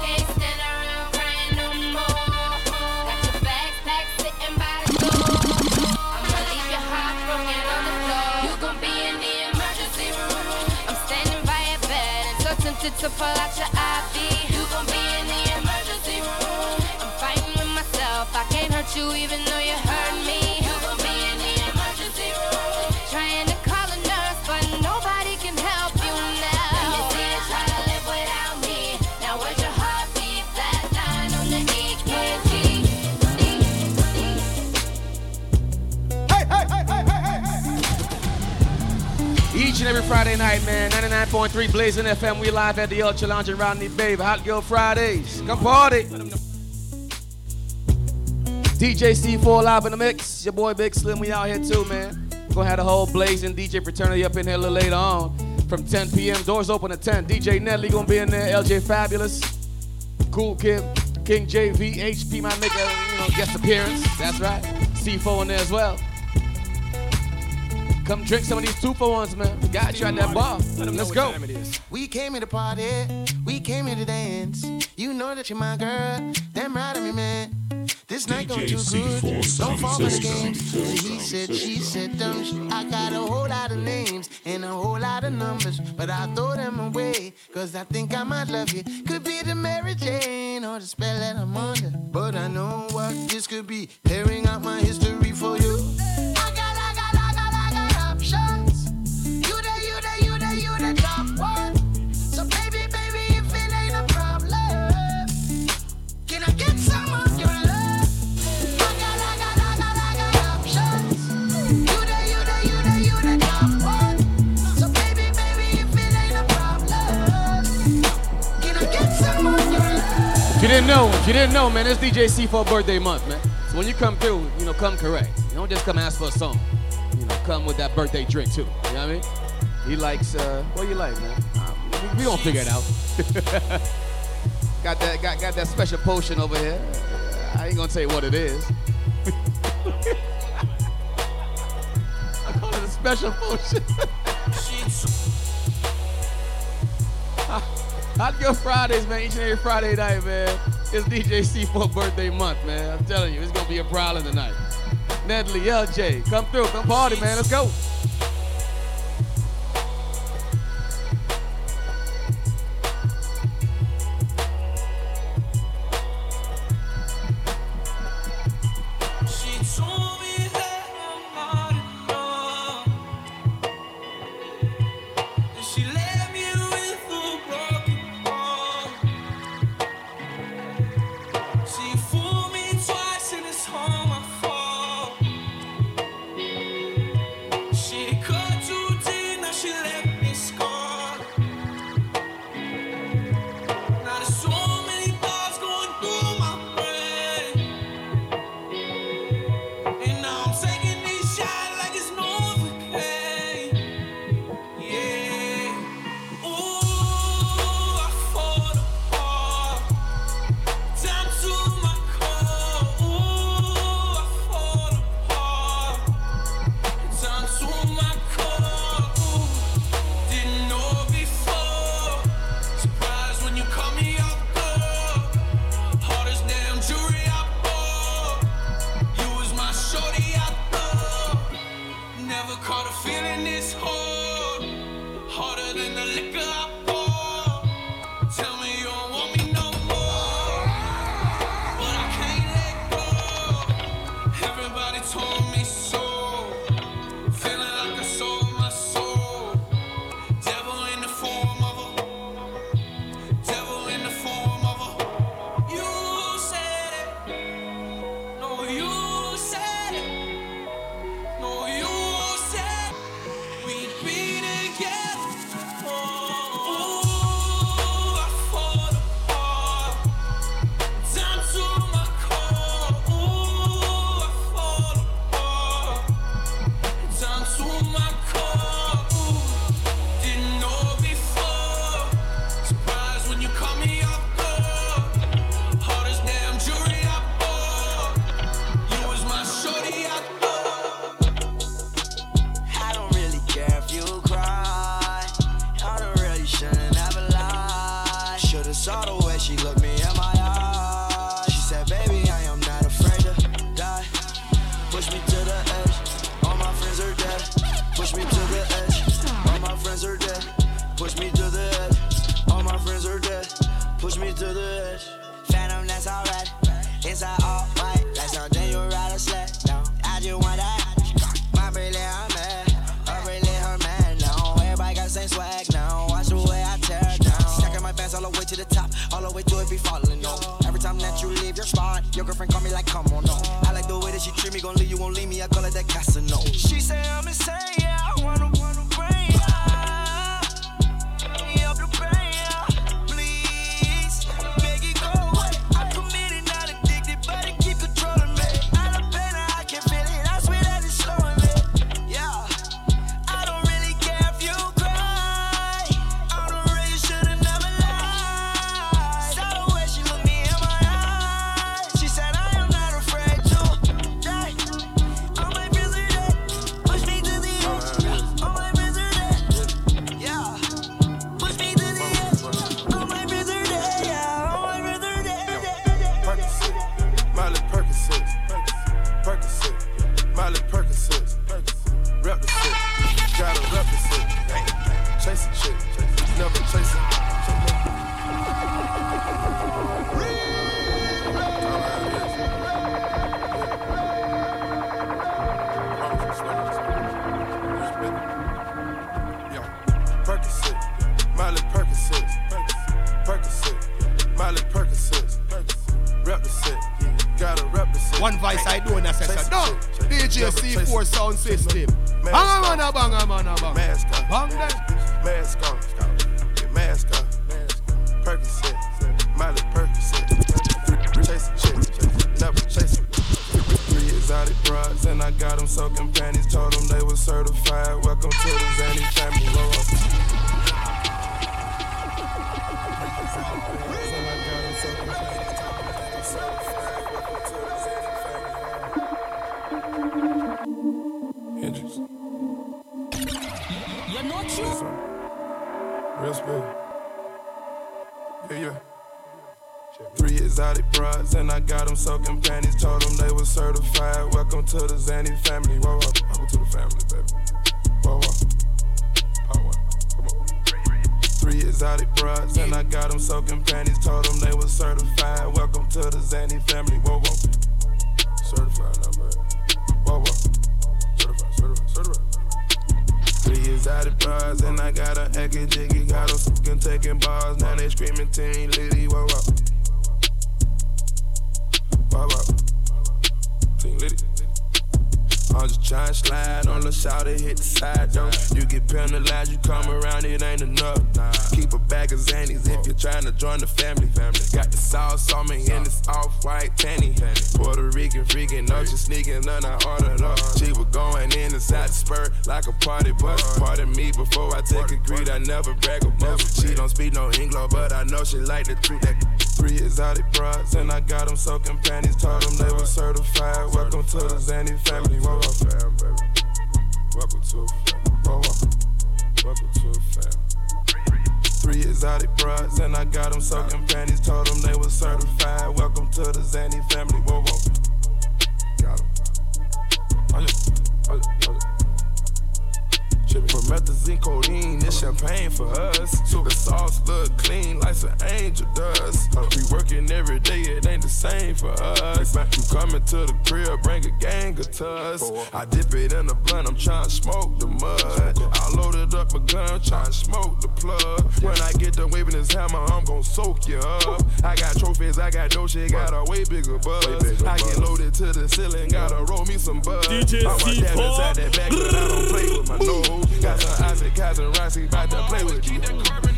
Can't 0.00 0.24
stand 0.24 0.56
around 0.56 1.12
crying 1.12 1.52
no 1.52 1.68
more. 1.92 2.56
Got 3.04 3.20
your 3.28 3.36
sitting 4.16 4.56
by 4.56 4.72
the 4.88 5.04
door. 5.04 5.36
I'ma 6.16 6.40
leave 6.48 6.68
your 6.72 6.80
heart 6.80 7.16
broken 7.28 7.60
on 7.76 7.82
the 7.84 7.96
floor. 8.08 8.32
You 8.48 8.54
gon' 8.56 8.80
be 8.80 8.92
in 9.04 9.20
the 9.20 9.34
emergency 9.52 10.08
room. 10.16 10.48
I'm 10.88 10.96
standing 11.04 11.44
by 11.44 11.60
your 11.68 11.82
bed 11.84 12.24
and 12.40 12.96
to 13.04 13.08
pull 13.12 13.36
out 13.36 13.52
your 13.60 13.68
IV. 13.68 14.16
You 14.48 14.64
gon' 14.72 14.88
be 14.88 15.02
in 15.20 15.28
the 15.28 15.42
emergency 15.60 16.24
room. 16.24 16.80
I'm 17.04 17.12
fighting 17.20 17.52
with 17.52 17.68
myself. 17.76 18.32
I 18.32 18.48
can't 18.48 18.72
hurt 18.72 18.96
you 18.96 19.12
even 19.12 19.44
though 19.44 19.60
you 19.60 19.76
hurt 19.76 20.16
me. 20.24 20.41
Each 39.54 39.80
and 39.80 39.88
every 39.88 40.00
Friday 40.02 40.34
night, 40.36 40.64
man. 40.64 40.90
99.3 40.92 41.70
Blazing 41.70 42.06
FM. 42.06 42.40
We 42.40 42.50
live 42.50 42.78
at 42.78 42.88
the 42.88 43.02
Ultra 43.02 43.28
Lounge 43.28 43.50
and 43.50 43.58
Rodney 43.58 43.88
Bay. 43.88 44.14
Hot 44.14 44.42
Girl 44.44 44.62
Fridays. 44.62 45.42
Come 45.46 45.58
party. 45.58 46.04
DJ 48.78 49.12
C4 49.12 49.62
live 49.62 49.84
in 49.84 49.90
the 49.90 49.98
mix. 49.98 50.46
Your 50.46 50.54
boy 50.54 50.72
Big 50.72 50.94
Slim. 50.94 51.18
We 51.18 51.30
out 51.30 51.48
here 51.48 51.62
too, 51.62 51.84
man. 51.84 52.30
We're 52.48 52.54
gonna 52.54 52.68
have 52.70 52.78
the 52.78 52.84
whole 52.84 53.06
Blazing 53.06 53.54
DJ 53.54 53.84
fraternity 53.84 54.24
up 54.24 54.34
in 54.36 54.46
here 54.46 54.54
a 54.54 54.58
little 54.58 54.74
later 54.74 54.94
on. 54.94 55.36
From 55.68 55.84
10 55.84 56.12
p.m. 56.12 56.42
Doors 56.44 56.70
open 56.70 56.90
at 56.90 57.02
10. 57.02 57.26
DJ 57.26 57.60
Nelly 57.60 57.90
gonna 57.90 58.08
be 58.08 58.18
in 58.18 58.30
there. 58.30 58.54
LJ 58.56 58.82
Fabulous. 58.86 59.68
Cool 60.30 60.56
Kim. 60.56 60.82
King 61.26 61.46
JV. 61.46 61.96
HP 61.96 62.40
might 62.40 62.58
make 62.58 62.74
a 62.74 63.12
you 63.12 63.18
know, 63.18 63.28
guest 63.36 63.54
appearance. 63.54 64.02
That's 64.18 64.40
right. 64.40 64.62
C4 64.94 65.42
in 65.42 65.48
there 65.48 65.58
as 65.58 65.70
well. 65.70 65.98
Come 68.04 68.24
drink 68.24 68.44
some 68.44 68.58
of 68.58 68.64
these 68.64 68.80
two 68.80 68.94
for 68.94 69.10
ones, 69.10 69.36
man. 69.36 69.58
We 69.60 69.68
got 69.68 69.98
you 69.98 70.06
at 70.06 70.16
that 70.16 70.34
bar. 70.34 70.58
Let's 70.78 71.10
go. 71.12 71.34
We 71.90 72.08
came 72.08 72.32
here 72.32 72.40
to 72.40 72.46
party, 72.46 72.90
we 73.44 73.60
came 73.60 73.86
here 73.86 73.96
to 73.96 74.04
dance. 74.04 74.66
You 74.96 75.14
know 75.14 75.34
that 75.34 75.48
you're 75.48 75.58
my 75.58 75.76
girl, 75.76 76.32
damn 76.52 76.74
right 76.74 76.96
of 76.96 77.02
me, 77.02 77.12
man. 77.12 77.86
This 78.08 78.28
night 78.28 78.48
going 78.48 78.66
too 78.66 78.76
good, 78.90 79.22
don't 79.56 79.78
fall 79.78 79.98
for 79.98 80.02
the 80.02 80.20
games. 80.20 80.72
He 80.72 81.18
said, 81.18 81.54
she 81.54 81.76
said, 81.76 82.18
dumb 82.18 82.44
shit. 82.44 82.72
I 82.72 82.84
got 82.84 83.12
a 83.12 83.18
whole 83.18 83.48
lot 83.48 83.70
of 83.70 83.78
names 83.78 84.28
and 84.44 84.64
a 84.64 84.68
whole 84.68 84.98
lot 84.98 85.24
of 85.24 85.32
numbers, 85.32 85.80
but 85.80 86.10
I 86.10 86.26
throw 86.34 86.54
them 86.54 86.78
away, 86.80 87.32
cause 87.54 87.74
I 87.74 87.84
think 87.84 88.14
I 88.14 88.24
might 88.24 88.48
love 88.48 88.70
you. 88.72 88.82
Could 89.04 89.24
be 89.24 89.40
the 89.42 89.54
Mary 89.54 89.94
Jane 89.94 90.64
or 90.64 90.78
the 90.78 90.86
spell 90.86 91.18
that 91.18 91.36
I'm 91.36 91.56
under, 91.56 91.88
but 91.88 92.34
I 92.34 92.48
know 92.48 92.86
what 92.90 93.14
this 93.30 93.46
could 93.46 93.66
be. 93.66 93.88
Tearing 94.04 94.46
out 94.46 94.62
my 94.62 94.80
history 94.80 95.32
for 95.32 95.56
you. 95.56 95.78
Didn't 120.72 120.86
know, 120.86 121.10
if 121.12 121.26
you 121.26 121.34
didn't 121.34 121.52
know, 121.52 121.68
man, 121.68 121.86
it's 121.86 122.00
DJ 122.00 122.24
C4 122.24 122.66
birthday 122.66 122.98
month, 122.98 123.28
man. 123.28 123.38
So 123.68 123.76
when 123.76 123.86
you 123.86 123.92
come 123.92 124.16
through, 124.16 124.50
you 124.58 124.64
know, 124.64 124.72
come 124.72 124.96
correct. 124.96 125.28
You 125.50 125.56
don't 125.56 125.68
just 125.68 125.84
come 125.84 125.98
ask 125.98 126.16
for 126.16 126.28
a 126.28 126.30
song. 126.30 126.58
You 127.18 127.26
know, 127.26 127.34
come 127.44 127.66
with 127.66 127.76
that 127.76 127.94
birthday 127.94 128.24
drink 128.24 128.54
too. 128.54 128.62
You 128.62 128.68
know 128.68 128.70
what 128.80 128.96
I 128.96 129.06
mean? 129.06 129.22
He 129.86 129.96
likes, 129.96 130.34
uh, 130.34 130.64
what 130.72 130.88
you 130.88 130.94
like, 130.94 131.14
man? 131.20 131.44
We, 132.14 132.20
we 132.20 132.24
gonna 132.24 132.38
figure 132.38 132.62
it 132.62 132.68
out. 132.68 132.82
got 134.82 134.98
that, 134.98 135.20
got, 135.20 135.38
got 135.42 135.54
that 135.56 135.66
special 135.66 135.98
potion 135.98 136.40
over 136.40 136.56
here. 136.56 136.80
I 137.58 137.66
ain't 137.66 137.76
gonna 137.76 137.88
tell 137.88 138.00
you 138.00 138.08
what 138.08 138.24
it 138.24 138.32
is. 138.32 138.64
I 142.46 142.52
call 142.58 142.70
it 142.70 142.82
a 142.82 142.88
special 142.88 143.30
potion. 143.32 143.82
Hot 148.16 148.38
Girl 148.38 148.52
Fridays, 148.54 149.06
man. 149.06 149.22
Each 149.22 149.32
and 149.32 149.40
every 149.40 149.56
Friday 149.56 149.96
night, 149.96 150.24
man. 150.24 150.58
It's 150.92 151.06
DJ 151.08 151.40
C4 151.40 151.92
birthday 151.92 152.28
month, 152.30 152.58
man. 152.66 152.98
I'm 152.98 153.04
telling 153.06 153.32
you, 153.32 153.40
it's 153.40 153.52
gonna 153.52 153.68
be 153.68 153.78
a 153.78 153.84
problem 153.84 154.24
tonight. 154.24 154.52
Nedley, 155.26 155.60
LJ, 155.62 156.24
come 156.28 156.44
through, 156.46 156.66
come 156.66 156.86
party, 156.86 157.18
man. 157.20 157.36
Let's 157.36 157.50
go. 157.50 157.70
Hit 487.52 487.58
the 487.58 487.64
side. 487.64 488.56
You 488.56 488.64
get 488.64 488.88
penalized, 488.88 489.52
you 489.52 489.58
come 489.58 489.84
around, 489.90 490.24
it 490.24 490.42
ain't 490.42 490.62
enough. 490.62 490.96
Keep 491.52 491.74
a 491.74 491.78
bag 491.78 492.10
of 492.12 492.20
Xannies 492.20 492.64
if 492.64 492.86
you're 492.86 492.96
trying 492.96 493.24
to 493.24 493.32
join 493.32 493.58
the 493.58 493.66
family. 493.66 494.08
Got 494.56 494.70
the 494.72 494.78
sauce 494.78 495.30
on 495.34 495.48
me 495.48 495.56
and 495.70 495.84
it's 495.86 496.00
off 496.08 496.42
white 496.46 496.74
tanny. 496.78 497.12
Puerto 497.52 497.90
Rican 497.90 498.24
freaking, 498.24 498.66
no, 498.70 498.82
she 498.86 498.96
sneaking, 498.96 499.42
none 499.42 499.66
I 499.66 499.74
ordered 499.84 500.22
up. 500.22 500.38
She 500.56 500.72
was 500.72 500.86
going 500.92 501.30
in 501.32 501.52
inside 501.52 501.88
the 501.88 501.92
spur 501.92 502.32
like 502.46 502.68
a 502.68 502.72
party 502.72 503.12
bus. 503.12 503.58
Pardon 503.58 503.92
me 503.92 504.12
before 504.12 504.56
I 504.56 504.62
take 504.62 504.90
a 504.90 504.96
greed, 504.96 505.28
I 505.28 505.36
never 505.36 505.74
brag 505.74 506.06
above. 506.06 506.40
She 506.40 506.74
don't 506.74 506.88
speak 506.88 507.12
no 507.12 507.30
English, 507.32 507.68
but 507.70 507.92
I 507.92 508.04
know 508.04 508.24
she 508.24 508.38
like 508.38 508.64
the 508.64 508.76
truth. 508.76 509.02
That 509.02 509.20
three 509.60 509.76
exotic 509.76 510.24
broads, 510.32 510.74
and 510.74 510.90
I 510.90 511.00
got 511.00 511.28
them 511.28 511.36
soaking 511.36 511.76
panties. 511.84 512.16
Told 512.16 512.44
them 512.44 512.56
they 512.56 512.72
were 512.72 512.86
certified. 512.86 513.74
Welcome 513.74 514.04
to 514.04 514.16
the 514.16 514.40
Xanny 514.40 514.78
family. 514.88 515.18
Whoa, 515.20 515.40
Welcome 517.14 517.42
to 517.42 517.58
a 517.58 517.68
fam. 517.68 518.00
Whoa. 518.24 518.40
Welcome 519.44 519.70
to 519.74 519.88
a 519.90 520.00
fam. 520.00 520.32
Three 521.44 521.82
exotic 521.82 522.34
broads, 522.38 522.78
and 522.78 522.96
I 522.96 523.04
got 523.04 523.32
them 523.32 523.40
soaking 523.42 523.86
panties. 523.86 524.20
Told 524.20 524.46
them 524.46 524.62
they 524.62 524.74
were 524.76 524.88
certified. 524.88 525.76
Welcome 525.76 526.08
to 526.12 526.22
the 526.22 526.40
Xanny 526.40 526.80
family. 526.90 527.20
Whoa, 527.20 527.42
whoa. 527.42 527.58
Got 528.82 529.00
'em. 529.00 529.08
Oh, 530.34 530.40
yeah. 530.40 530.46
Oh, 531.10 531.16
yeah. 531.16 531.48
Oh, 531.48 531.52
yeah. 531.52 531.71
Promethazine, 533.40 534.20
codeine, 534.20 534.78
this 534.78 535.00
champagne 535.00 535.50
for 535.50 535.68
us. 535.68 536.30
So 536.30 536.42
the 536.42 536.50
sauce 536.50 537.00
look 537.08 537.36
clean 537.38 537.80
like 537.80 537.94
some 537.94 538.14
angel 538.26 538.66
does. 538.74 539.28
Uh, 539.36 539.48
we 539.56 539.62
working 539.70 540.10
every 540.10 540.38
day, 540.40 540.60
it 540.60 540.86
ain't 540.86 541.02
the 541.02 541.08
same 541.08 541.54
for 541.54 541.72
us. 541.82 542.34
You 542.34 542.62
coming 542.70 543.02
to 543.04 543.26
the 543.26 543.34
crib, 543.46 543.82
bring 543.82 544.04
a 544.04 544.10
gang 544.18 544.58
of 544.58 544.70
tuss. 544.70 545.30
I 545.52 545.64
dip 545.64 545.94
it 545.94 546.12
in 546.12 546.26
the 546.26 546.34
blunt, 546.34 546.68
I'm 546.68 546.76
trying 546.76 547.04
to 547.04 547.10
smoke 547.10 547.58
the 547.58 547.66
mud. 547.66 548.02
I 548.02 548.70
loaded 548.76 549.14
up 549.14 549.34
a 549.34 549.40
gun, 549.40 549.80
trying 549.80 550.06
to 550.06 550.12
smoke 550.12 550.60
the 550.60 550.68
plug. 550.68 551.22
When 551.42 551.58
I 551.62 551.72
get 551.72 551.94
done 551.94 552.10
waving 552.10 552.34
this 552.34 552.52
hammer, 552.52 552.84
I'm 552.92 553.04
gon' 553.04 553.22
soak 553.22 553.66
you 553.68 553.78
up. 553.78 554.22
I 554.44 554.56
got 554.56 554.76
trophies, 554.76 555.18
I 555.18 555.30
got 555.30 555.50
dough, 555.50 555.66
shit, 555.66 555.92
got 555.92 556.12
a 556.12 556.24
way 556.30 556.44
bigger 556.44 556.78
buzz. 556.78 557.42
I 557.44 557.56
get 557.56 557.78
loaded 557.78 558.14
to 558.14 558.32
the 558.32 558.48
ceiling, 558.48 558.90
gotta 558.90 559.24
roll 559.24 559.44
me 559.46 559.56
some 559.58 559.80
buzz. 559.80 560.06
DJ 560.06 560.44
I'm 560.44 560.60
a 560.60 560.80
dad 560.80 560.98
inside 560.98 561.36
that 561.36 561.56
bag, 561.56 561.70
but 561.70 561.94
I 561.94 562.08
don't 562.08 562.28
play 562.28 562.58
with 562.58 562.68
my 562.68 562.78
nose. 562.78 563.21
Got 563.40 563.60
some 563.60 563.84
Isaac, 563.86 564.14
Kaiser, 564.14 564.48
Rossi, 564.50 564.84
about 564.86 565.10
to 565.10 565.22
play 565.28 565.44
with 565.44 565.70
you. 565.70 565.80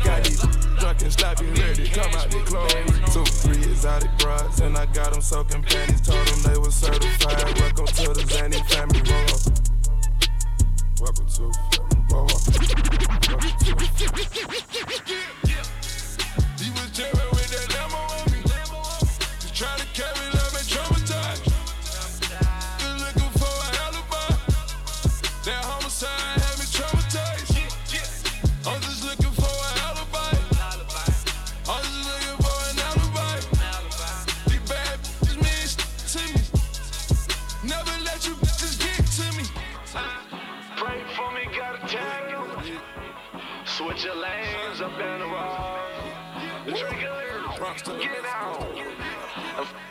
Got 0.03 0.23
these 0.23 0.41
drunk 0.79 1.01
and 1.01 1.13
sloppy, 1.13 1.45
ready 1.45 1.87
to 1.87 1.99
come 1.99 2.13
out 2.15 2.29
their 2.31 2.43
clothes. 2.43 3.13
Two, 3.13 3.25
three 3.25 3.63
exotic 3.71 4.11
broads, 4.17 4.59
and 4.59 4.77
I 4.77 4.85
got 4.87 5.13
them 5.13 5.21
soaking 5.21 5.63
panties. 5.63 6.01
Told 6.01 6.27
them 6.27 6.53
they 6.53 6.59
were 6.59 6.71
certified. 6.71 7.59
Welcome 7.59 7.85
to 7.85 8.13
the 8.13 8.23
Xanny 8.23 8.61
family. 8.69 9.01
Welcome 10.99 11.27
to 11.27 11.51
roll. 12.11 12.27
Welcome 12.27 13.59
to 13.59 13.65
out, 47.83 47.99
get 47.99 48.25
out. 48.25 48.59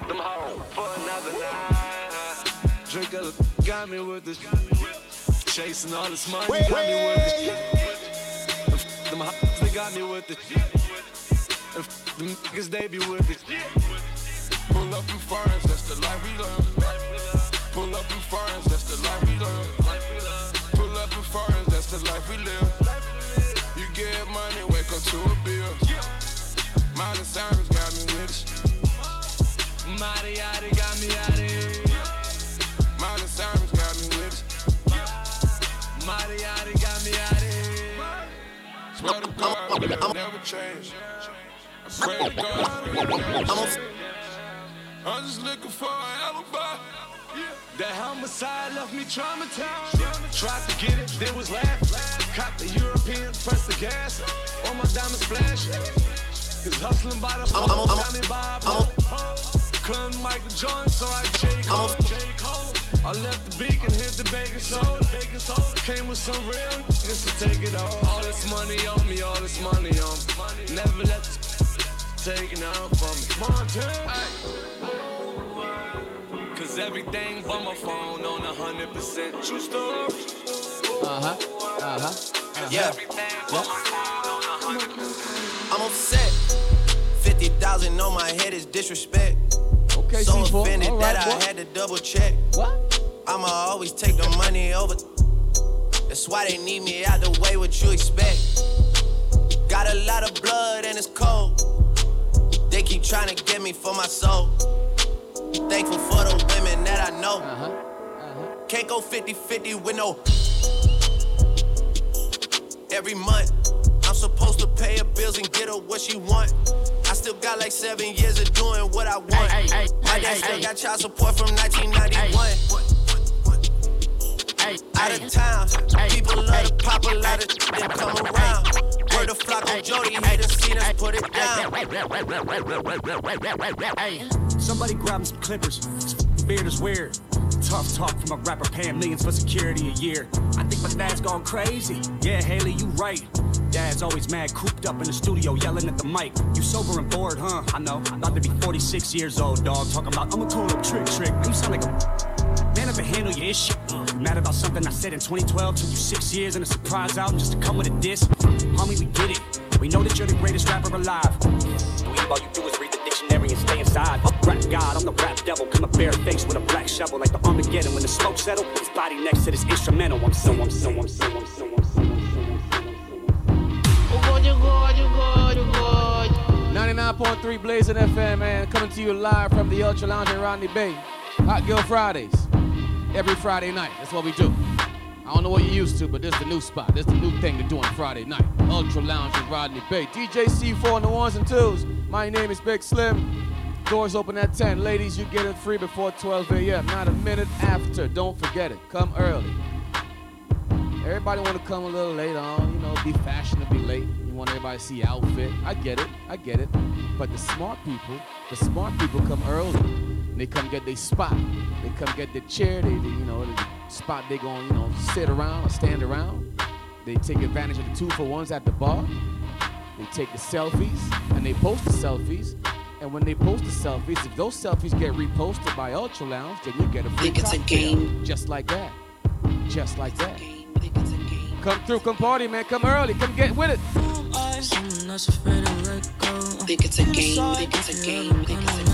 Them 0.08 0.18
hoes 0.18 0.62
for 0.74 0.88
another 1.02 1.32
night. 1.38 2.52
Drinker 2.90 3.32
got 3.64 3.88
me 3.88 4.00
with 4.00 4.24
this. 4.24 4.38
Chasing 5.44 5.94
all 5.94 6.08
this 6.08 6.30
money, 6.30 6.46
got 6.46 6.86
me 6.86 6.94
with 7.06 7.16
this. 8.66 9.10
Them 9.10 9.20
hoes, 9.20 9.60
they 9.60 9.70
got 9.74 9.94
me 9.94 10.02
with 10.02 10.26
this. 10.26 10.38
Them 11.74 12.28
niggas, 12.28 12.70
they 12.70 12.88
be 12.88 12.98
with 12.98 13.26
this. 13.28 13.44
Pull 14.70 14.94
up 14.94 15.08
in 15.10 15.18
foreigns, 15.18 15.62
that's 15.64 15.88
the 15.88 16.00
life 16.02 16.22
we 16.24 16.32
live. 16.42 16.66
Pull 17.72 17.94
up 17.94 18.10
in 18.10 18.20
foreigns, 18.30 18.64
that's 18.64 18.84
the 18.84 18.96
life 19.06 19.22
we 19.28 19.36
live. 19.38 19.68
Pull 20.72 20.96
up 20.98 21.12
in 21.16 21.22
foreigns, 21.22 21.66
that's 21.66 21.90
the 21.90 21.98
life 22.10 22.28
we 22.30 22.36
live. 22.38 22.83
Miley 26.96 27.24
Cyrus 27.24 27.68
got 27.68 27.90
me 27.94 28.04
with 28.14 28.34
Miley 29.98 30.36
Mariotti 30.36 30.70
got 30.76 30.94
me 31.00 31.08
out 31.22 31.38
Miley 33.00 33.26
Cyrus 33.26 33.70
got 33.72 33.94
me 34.00 34.06
with 34.22 34.36
Miley 36.06 36.36
Mariotti 36.38 36.74
got 36.80 37.04
me 37.04 37.12
out 37.18 37.34
Swear 38.96 39.20
to 39.20 39.28
God, 39.36 39.80
will 39.80 40.14
never 40.14 40.38
change. 40.44 40.92
I 41.84 41.88
swear 41.88 42.30
to 42.30 42.36
God, 42.36 42.86
will 42.86 43.18
never 43.18 43.44
change. 43.44 43.78
I'm 45.04 45.24
just 45.24 45.42
looking 45.42 45.70
for 45.70 45.84
an 45.86 46.20
alibi. 46.22 46.78
That 47.76 47.88
homicide 47.88 48.72
left 48.74 48.94
me 48.94 49.02
traumatized. 49.02 50.38
Tried 50.38 50.68
to 50.68 50.86
get 50.86 50.98
it, 50.98 51.08
there 51.18 51.34
was 51.34 51.50
laugh. 51.50 52.34
Cop 52.36 52.56
the 52.56 52.68
European, 52.68 53.32
press 53.32 53.66
the 53.66 53.76
gas. 53.80 54.22
All 54.64 54.74
my 54.74 54.84
diamonds 54.94 55.24
flash. 55.24 56.23
Cause 56.64 56.80
hustling 56.80 57.20
by 57.20 57.28
the 57.36 57.44
I'm- 57.54 57.70
I'm- 57.70 57.78
phone, 57.78 57.90
I'm- 57.90 57.98
diamond 58.08 58.28
by 58.28 58.56
a 58.56 58.60
pole. 58.64 58.88
Clung 59.84 60.22
Michael 60.22 60.48
Jordan, 60.56 60.88
so 60.88 61.06
I 61.06 61.22
J. 61.40 61.48
Cole. 61.68 61.88
J. 62.08 62.16
Cole. 62.38 62.72
I 63.04 63.12
left 63.20 63.50
the 63.50 63.56
beacon, 63.64 63.92
hit 63.92 64.12
the 64.16 64.24
bacon 64.32 64.60
soda. 64.60 65.04
Bacon 65.12 65.38
soda. 65.40 65.62
Came 65.84 66.08
with 66.08 66.16
some 66.16 66.40
real 66.48 66.76
niggas 66.88 67.20
to 67.28 67.32
take 67.48 67.62
it 67.68 67.74
all. 67.74 67.98
All 68.08 68.22
this 68.22 68.48
money 68.48 68.80
on 68.86 69.06
me, 69.06 69.20
all 69.20 69.38
this 69.42 69.60
money 69.60 69.92
on 70.00 70.16
me. 70.56 70.74
Never 70.74 71.04
let 71.04 71.22
this 71.24 71.76
taken 72.24 72.62
out 72.62 72.96
from 72.96 73.12
me. 73.20 73.26
Montana. 73.44 74.14
Cause 76.56 76.78
everything 76.78 77.42
but 77.46 77.62
my 77.62 77.74
phone 77.74 78.24
on 78.24 78.40
a 78.40 78.54
hundred 78.54 78.90
percent 78.94 79.34
true 79.44 79.60
story. 79.60 80.08
Uh 81.02 81.20
huh. 81.20 81.36
Uh 81.82 82.00
huh. 82.00 82.68
Yeah. 82.70 82.92
I'm 85.72 85.82
upset. 85.82 86.13
50,000 87.64 87.98
on 87.98 88.12
my 88.12 88.28
head 88.28 88.52
is 88.52 88.66
disrespect. 88.66 89.56
Okay, 89.96 90.22
so 90.22 90.34
C4. 90.34 90.66
offended 90.66 90.90
All 90.90 90.98
that 90.98 91.16
right, 91.16 91.42
I 91.42 91.44
had 91.46 91.56
to 91.56 91.64
double 91.64 91.96
check. 91.96 92.34
What? 92.52 93.00
I'ma 93.26 93.46
always 93.46 93.90
take 93.90 94.18
the 94.18 94.28
money 94.36 94.74
over. 94.74 94.94
That's 96.06 96.28
why 96.28 96.46
they 96.46 96.58
need 96.58 96.82
me 96.82 97.06
out 97.06 97.22
the 97.22 97.30
way, 97.40 97.56
what 97.56 97.82
you 97.82 97.90
expect. 97.90 98.60
Got 99.70 99.90
a 99.90 99.94
lot 100.04 100.28
of 100.28 100.42
blood 100.42 100.84
and 100.84 100.98
it's 100.98 101.06
cold. 101.06 101.62
They 102.70 102.82
keep 102.82 103.02
trying 103.02 103.34
to 103.34 103.44
get 103.44 103.62
me 103.62 103.72
for 103.72 103.94
my 103.94 104.08
soul. 104.08 104.48
Thankful 105.70 105.98
for 105.98 106.22
the 106.22 106.44
women 106.54 106.84
that 106.84 107.10
I 107.10 107.18
know. 107.18 107.38
Uh-huh, 107.38 107.64
uh-huh. 107.64 108.66
Can't 108.68 108.88
go 108.88 109.00
50 109.00 109.32
50 109.32 109.76
with 109.76 109.96
no. 109.96 110.18
Every 112.92 113.14
month, 113.14 113.52
I'm 114.06 114.14
supposed 114.14 114.60
to 114.60 114.66
pay 114.66 114.98
her 114.98 115.04
bills 115.04 115.38
and 115.38 115.50
get 115.50 115.68
her 115.68 115.78
what 115.78 116.02
she 116.02 116.18
want. 116.18 116.52
I 117.24 117.26
still 117.26 117.40
got 117.40 117.58
like 117.58 117.72
seven 117.72 118.14
years 118.14 118.38
of 118.38 118.52
doing 118.52 118.82
what 118.90 119.06
I 119.06 119.16
want. 119.16 119.32
My 120.04 120.20
dad 120.20 120.36
still 120.36 120.60
got 120.60 120.76
child 120.76 121.00
support 121.00 121.38
from 121.38 121.56
1991. 121.56 122.36
Out 124.96 125.10
of 125.10 125.30
town, 125.30 125.66
people 126.10 126.44
love 126.44 126.66
to 126.66 126.74
pop 126.84 127.02
a 127.04 127.14
lot 127.14 127.42
of 127.42 127.48
then 127.48 127.88
come 127.88 128.26
around. 128.26 128.66
Word 129.16 129.30
of 129.30 129.38
flock 129.38 129.70
on 129.70 129.82
Jody, 129.82 130.10
he 130.10 130.16
done 130.20 130.42
seen 130.42 130.76
us 130.76 130.92
put 130.98 131.14
it 131.14 131.32
down. 131.32 131.72
Somebody 134.60 134.92
grab 134.92 135.20
him 135.20 135.24
some 135.24 135.40
clippers. 135.40 135.78
Beard 136.44 136.66
is 136.66 136.78
weird. 136.78 137.18
Tough 137.74 137.92
talk 137.96 138.20
from 138.20 138.38
a 138.38 138.42
rapper 138.44 138.70
paying 138.70 139.00
millions 139.00 139.24
for 139.24 139.32
security 139.32 139.88
a 139.88 139.92
year. 139.94 140.28
I 140.56 140.62
think 140.62 140.80
my 140.80 140.90
dad's 140.90 141.20
gone 141.20 141.42
crazy. 141.44 142.00
Yeah, 142.22 142.40
Hailie, 142.40 142.74
you 142.74 142.86
right. 142.90 143.20
Dad's 143.72 144.00
always 144.00 144.30
mad, 144.30 144.54
cooped 144.54 144.86
up 144.86 144.94
in 144.98 145.02
the 145.02 145.12
studio, 145.12 145.54
yelling 145.54 145.88
at 145.88 145.98
the 145.98 146.06
mic. 146.06 146.32
You 146.54 146.62
sober 146.62 147.00
and 147.00 147.10
bored, 147.10 147.36
huh? 147.36 147.64
I 147.74 147.80
know. 147.80 148.00
I'm 148.12 148.22
about 148.22 148.40
to 148.40 148.48
be 148.48 148.60
46 148.60 149.12
years 149.16 149.40
old, 149.40 149.64
dog. 149.64 149.90
Talking 149.90 150.12
about 150.12 150.32
I'm 150.32 150.42
a 150.42 150.46
cool 150.48 150.70
up 150.70 150.84
trick 150.84 151.04
trick. 151.06 151.34
You 151.44 151.52
sound 151.52 151.72
like 151.72 151.82
a 151.82 152.72
man 152.76 152.90
up 152.90 152.96
and 152.96 153.06
handle 153.08 153.32
your 153.32 153.50
issue. 153.50 153.74
Mad 154.20 154.38
about 154.38 154.54
something 154.54 154.86
I 154.86 154.90
said 154.90 155.12
in 155.12 155.18
2012? 155.18 155.74
Took 155.74 155.90
you 155.90 155.96
six 155.96 156.32
years 156.32 156.54
and 156.54 156.62
a 156.62 156.66
surprise 156.66 157.18
album 157.18 157.40
just 157.40 157.54
to 157.54 157.58
come 157.58 157.76
with 157.76 157.88
a 157.88 157.98
diss. 157.98 158.22
Homie, 158.78 159.00
we 159.00 159.06
get 159.06 159.32
it. 159.32 159.80
We 159.80 159.88
know 159.88 160.04
that 160.04 160.16
you're 160.16 160.28
the 160.28 160.36
greatest 160.36 160.68
rapper 160.68 160.94
alive. 160.94 161.36
All 162.30 162.38
you 162.38 162.48
do 162.52 162.68
is 162.68 162.78
read 162.78 162.93
and 163.54 163.68
stay 163.68 163.80
inside. 163.80 164.20
Rap 164.46 164.58
God, 164.70 164.96
I'm 164.96 165.04
the 165.04 165.12
rap 165.22 165.36
devil. 165.44 165.66
Come 165.66 165.84
a 165.84 165.88
bare 165.88 166.12
face 166.12 166.44
with 166.46 166.56
a 166.56 166.60
black 166.60 166.88
shovel 166.88 167.18
like 167.18 167.32
the 167.32 167.38
Armageddon. 167.46 167.94
When 167.94 168.02
the 168.02 168.08
smoke 168.08 168.38
settle, 168.38 168.64
his 168.78 168.88
body 168.90 169.16
next 169.22 169.44
to 169.44 169.50
this 169.50 169.64
instrumental. 169.64 170.22
I'm 170.24 170.32
so, 170.32 170.52
I'm 170.52 170.70
so, 170.70 170.90
I'm 170.90 171.08
so, 171.08 171.24
I'm 171.24 171.46
so, 171.46 171.74
I'm 171.76 171.84
so. 171.84 172.02
99.3 176.74 177.62
Blazing 177.62 177.96
FM, 177.96 178.38
man. 178.38 178.66
Coming 178.66 178.90
to 178.90 179.02
you 179.02 179.12
live 179.12 179.50
from 179.50 179.68
the 179.68 179.82
Ultra 179.82 180.08
Lounge 180.08 180.30
in 180.30 180.40
Rodney 180.40 180.68
Bay. 180.68 180.92
Hot 181.38 181.66
Girl 181.66 181.82
Fridays. 181.82 182.34
Every 183.14 183.34
Friday 183.36 183.70
night. 183.70 183.90
That's 183.98 184.12
what 184.12 184.24
we 184.24 184.32
do. 184.32 184.52
I 185.26 185.32
don't 185.32 185.42
know 185.42 185.48
what 185.48 185.64
you're 185.64 185.72
used 185.72 185.98
to, 186.00 186.06
but 186.06 186.20
this 186.20 186.34
is 186.34 186.40
the 186.40 186.46
new 186.46 186.60
spot. 186.60 186.94
This 186.94 187.06
is 187.06 187.12
the 187.12 187.18
new 187.18 187.30
thing 187.40 187.56
to 187.56 187.64
do 187.64 187.78
on 187.78 187.94
Friday 187.94 188.24
night. 188.26 188.44
Ultra 188.68 189.00
Lounge 189.00 189.34
in 189.38 189.48
Rodney 189.48 189.82
Bay. 189.88 190.04
DJ 190.06 190.44
C4 190.44 190.92
on 190.92 191.02
the 191.02 191.08
ones 191.08 191.36
and 191.36 191.46
twos. 191.46 191.86
My 192.10 192.28
name 192.28 192.50
is 192.50 192.60
Big 192.60 192.82
Slim. 192.82 193.50
Doors 193.86 194.14
open 194.14 194.36
at 194.36 194.52
10. 194.52 194.84
Ladies, 194.84 195.16
you 195.18 195.24
get 195.26 195.46
it 195.46 195.56
free 195.56 195.78
before 195.78 196.10
12 196.12 196.52
a.m. 196.52 196.84
Not 196.86 197.08
a 197.08 197.12
minute 197.12 197.48
after. 197.62 198.06
Don't 198.06 198.38
forget 198.38 198.70
it. 198.70 198.78
Come 198.90 199.14
early. 199.16 199.50
Everybody 201.06 201.40
want 201.40 201.58
to 201.58 201.64
come 201.64 201.84
a 201.84 201.88
little 201.88 202.12
late 202.12 202.36
on, 202.36 202.74
you 202.74 202.80
know, 202.80 202.94
be 203.02 203.12
fashionably 203.12 203.78
late. 203.78 204.08
You 204.26 204.32
want 204.34 204.50
everybody 204.50 204.78
to 204.78 204.84
see 204.84 205.02
outfit. 205.02 205.52
I 205.64 205.74
get 205.74 206.00
it, 206.00 206.08
I 206.28 206.36
get 206.36 206.60
it. 206.60 206.68
But 207.18 207.30
the 207.30 207.38
smart 207.38 207.78
people, 207.84 208.18
the 208.50 208.56
smart 208.56 208.98
people 208.98 209.20
come 209.20 209.42
early. 209.48 209.78
They 210.36 210.46
come 210.46 210.68
get 210.70 210.84
their 210.84 210.96
spot. 210.96 211.36
They 211.82 211.90
come 211.90 212.14
get 212.16 212.32
their 212.32 212.42
chair. 212.42 212.80
They, 212.80 212.88
they 212.88 212.94
you 212.94 213.24
know, 213.26 213.44
the 213.44 213.66
spot 213.94 214.24
they 214.28 214.38
gonna, 214.38 214.64
you 214.64 214.72
know, 214.72 214.90
sit 215.14 215.28
around 215.28 215.64
or 215.64 215.68
stand 215.68 216.02
around. 216.02 216.60
They 217.04 217.14
take 217.16 217.38
advantage 217.38 217.78
of 217.78 217.88
the 217.88 217.94
two 217.94 218.10
for 218.10 218.24
ones 218.24 218.50
at 218.50 218.64
the 218.64 218.72
bar. 218.72 219.04
They 219.98 220.04
take 220.06 220.32
the 220.32 220.38
selfies 220.38 221.36
and 221.36 221.44
they 221.46 221.54
post 221.54 221.84
the 221.84 221.90
selfies. 221.90 222.56
And 223.00 223.12
when 223.12 223.24
they 223.24 223.34
post 223.34 223.64
the 223.64 223.70
selfies, 223.70 224.24
if 224.24 224.34
those 224.36 224.56
selfies 224.56 224.98
get 224.98 225.12
reposted 225.12 225.76
by 225.76 225.92
Ultra 225.92 226.26
Lounge, 226.26 226.58
then 226.64 226.74
you 226.78 226.86
get 226.86 227.04
a 227.06 227.10
free 227.10 227.30
Think 227.30 227.38
it's 227.38 227.52
a 227.52 227.58
game. 227.58 228.24
Just 228.24 228.48
like 228.48 228.66
that. 228.68 228.90
Just 229.68 229.98
like 229.98 230.16
that. 230.16 230.40
Come 231.62 231.80
through, 231.84 232.00
come 232.00 232.16
party, 232.16 232.46
man. 232.48 232.64
Come 232.64 232.84
early. 232.84 233.14
Come 233.14 233.34
get 233.36 233.54
with 233.54 233.70
it. 233.70 233.80
Someone 234.62 235.08
that's 235.08 235.28
afraid 235.28 235.66
to 235.66 235.72
let 235.90 236.10
go. 236.20 236.40
Think 236.40 236.84
it's 236.84 236.98
a 236.98 237.04
game, 237.04 237.54
think 237.54 237.74
it's 237.74 238.02
a 238.02 238.06
game, 238.06 238.44
think 238.44 238.62
it's 238.62 238.80
a 238.80 238.84
game. 238.84 238.93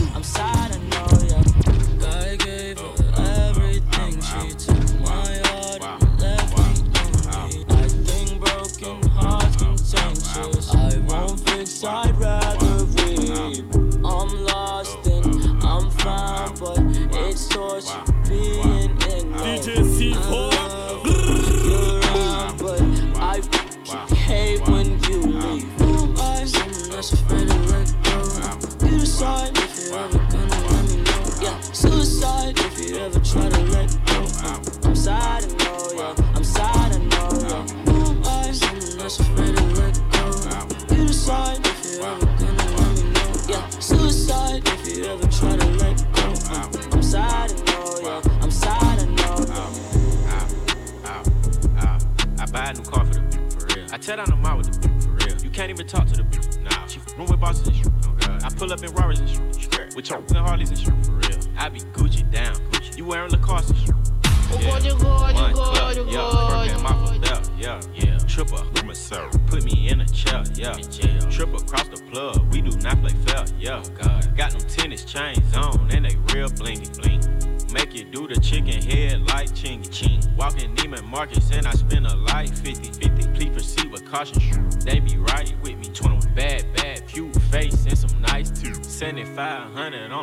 It's 17.81 17.89
torture 17.89 18.13
being 18.29 18.61
in 18.61 18.80
for 54.11 54.19
real. 54.19 54.23
I 54.23 54.25
tear 54.25 54.25
down 54.25 54.25
the 54.29 54.35
mall 54.35 54.57
with 54.57 54.81
the 54.81 54.89
for 54.99 55.11
real. 55.11 55.43
You 55.43 55.49
can't 55.49 55.69
even 55.69 55.87
talk 55.87 56.07
to 56.07 56.15
the 56.15 56.23
bitch. 56.23 56.61
Nah, 56.63 56.87
she 56.87 56.99
room 57.17 57.27
with 57.27 57.39
bosses 57.39 57.67
and 57.67 57.75
shit. 57.75 57.87
Oh 58.05 58.15
God. 58.19 58.43
I 58.43 58.49
pull 58.49 58.71
up 58.73 58.83
in 58.83 58.91
Rarers 58.93 59.19
and 59.19 59.29
shit. 59.29 59.95
With 59.95 60.09
your 60.09 60.19
and 60.19 60.37
Harleys 60.37 60.69
and 60.69 60.79
shit, 60.79 61.05
for 61.05 61.11
real. 61.13 61.39
I 61.57 61.69
be 61.69 61.79
Gucci 61.79 62.29
down. 62.31 62.55
Gucci. 62.71 62.97
You 62.97 63.05
wearing 63.05 63.31
Lacoste 63.31 63.69
and 63.71 63.79
shit. 63.79 64.00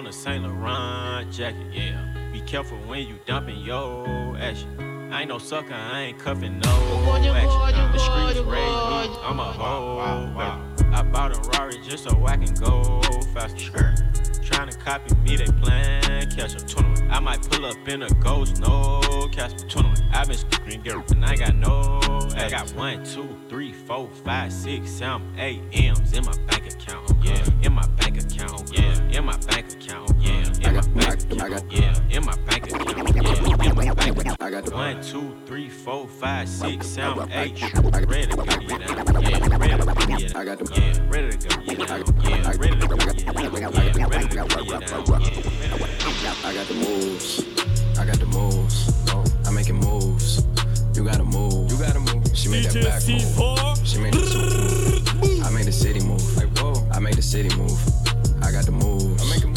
A 0.08 0.12
Saint 0.12 0.42
Laurent 0.42 1.30
jacket, 1.30 1.66
yeah. 1.70 2.30
Be 2.32 2.40
careful 2.40 2.78
when 2.86 3.06
you 3.06 3.18
dumping 3.26 3.58
your 3.58 4.38
action. 4.38 5.10
I 5.12 5.20
ain't 5.20 5.28
no 5.28 5.38
sucker, 5.38 5.74
I 5.74 6.00
ain't 6.00 6.18
cuffing 6.18 6.58
no 6.60 6.70
action. 7.14 7.92
The 7.92 7.98
streets 7.98 8.40
raised 8.40 9.12
me, 9.12 9.18
I'm 9.22 9.38
a 9.38 9.44
hoe. 9.44 10.32
baby. 10.34 10.94
I 10.94 11.02
bought 11.02 11.36
a 11.36 11.50
Rari 11.50 11.78
just 11.86 12.04
so 12.04 12.26
I 12.26 12.38
can 12.38 12.54
go 12.54 13.00
faster. 13.34 13.94
Trying 14.42 14.70
to 14.70 14.78
copy 14.78 15.14
me, 15.16 15.36
they 15.36 15.44
plan 15.44 16.30
catch 16.30 16.56
up 16.56 16.66
21. 16.66 17.10
I 17.10 17.20
might 17.20 17.42
pull 17.50 17.66
up 17.66 17.88
in 17.88 18.02
a 18.02 18.10
ghost, 18.14 18.60
no 18.60 19.00
catch 19.32 19.52
Casper 19.52 19.68
21. 19.68 20.10
I've 20.12 20.28
been 20.28 20.38
screaming, 20.38 20.82
girl, 20.82 21.04
and 21.10 21.24
I 21.24 21.36
got 21.36 21.54
no. 21.56 22.00
I 22.36 22.48
got 22.48 22.72
one, 22.74 23.04
two, 23.04 23.36
three, 23.48 23.72
four, 23.72 24.08
five, 24.24 24.52
six, 24.52 24.90
seven, 24.90 25.34
eight 25.38 25.60
M's 25.72 26.12
in 26.12 26.24
my 26.24 26.36
bank 26.46 26.72
account. 26.72 27.12
Yeah, 27.22 27.44
in 27.62 27.72
my 27.72 27.86
bank 27.98 28.07
my 30.78 31.04
bank 31.04 31.32
account. 31.32 31.72
Yeah, 31.72 31.94
in 32.10 32.24
my 32.24 32.36
bank 32.46 32.66
account. 32.66 32.88
Yeah, 32.88 33.70
in 33.70 33.74
my 33.74 33.94
bank 33.94 34.18
account. 34.18 34.42
I 34.42 34.50
got 34.50 34.72
one, 34.72 35.02
two, 35.02 35.36
three, 35.46 35.68
four, 35.68 36.06
five, 36.06 36.48
six, 36.48 36.86
seven, 36.86 37.30
eight. 37.32 37.60
Ready 37.74 38.26
to 38.26 38.36
go, 38.36 38.44
get 38.44 38.68
down. 38.68 38.80
Yeah, 39.22 39.56
ready 39.56 39.76
to 39.76 39.86
go, 39.86 39.94
get 39.94 40.08
down. 40.08 40.36
I 40.36 40.44
got 40.44 40.58
the 40.58 40.64
yeah, 40.76 41.08
ready 41.08 41.36
to 41.36 41.48
go, 41.48 41.56
get 41.64 41.88
down. 41.88 41.98
Yeah, 41.98 42.52
ready 42.58 42.80
to 42.80 42.86
go, 42.86 42.96
get 42.96 43.24
down. 43.24 43.34
Yeah, 43.34 43.48
ready 43.48 44.28
to 44.28 44.36
go, 44.36 44.46
get 44.46 44.86
down. 44.86 45.04
Yeah. 45.08 46.34
I 46.44 46.54
got 46.54 46.66
the 46.66 46.74
moves. 46.74 47.44
I 47.98 48.04
got 48.04 48.18
the 48.18 48.26
moves. 48.26 48.92
I'm 49.46 49.54
making 49.54 49.76
moves. 49.76 50.44
You 50.94 51.04
gotta 51.04 51.24
move. 51.24 51.70
You 51.72 51.78
gotta 51.78 52.00
move. 52.00 52.24
She 52.34 52.48
made 52.48 52.64
that 52.66 52.74
back 52.84 53.08
move. 53.08 53.86
She 53.86 53.98
made 53.98 54.14
the 54.14 55.42
I 55.44 55.50
made 55.50 55.66
the 55.66 55.72
city 55.72 56.00
move. 56.00 56.36
Like 56.36 56.56
whoa. 56.58 56.86
I 56.92 57.00
made 57.00 57.14
the 57.14 57.22
city 57.22 57.54
move. 57.56 57.78
I 58.42 58.52
got 58.52 58.64
the 58.64 58.72
moves. 58.72 59.22
I 59.22 59.34
make 59.34 59.42
moves. 59.42 59.44
I 59.44 59.47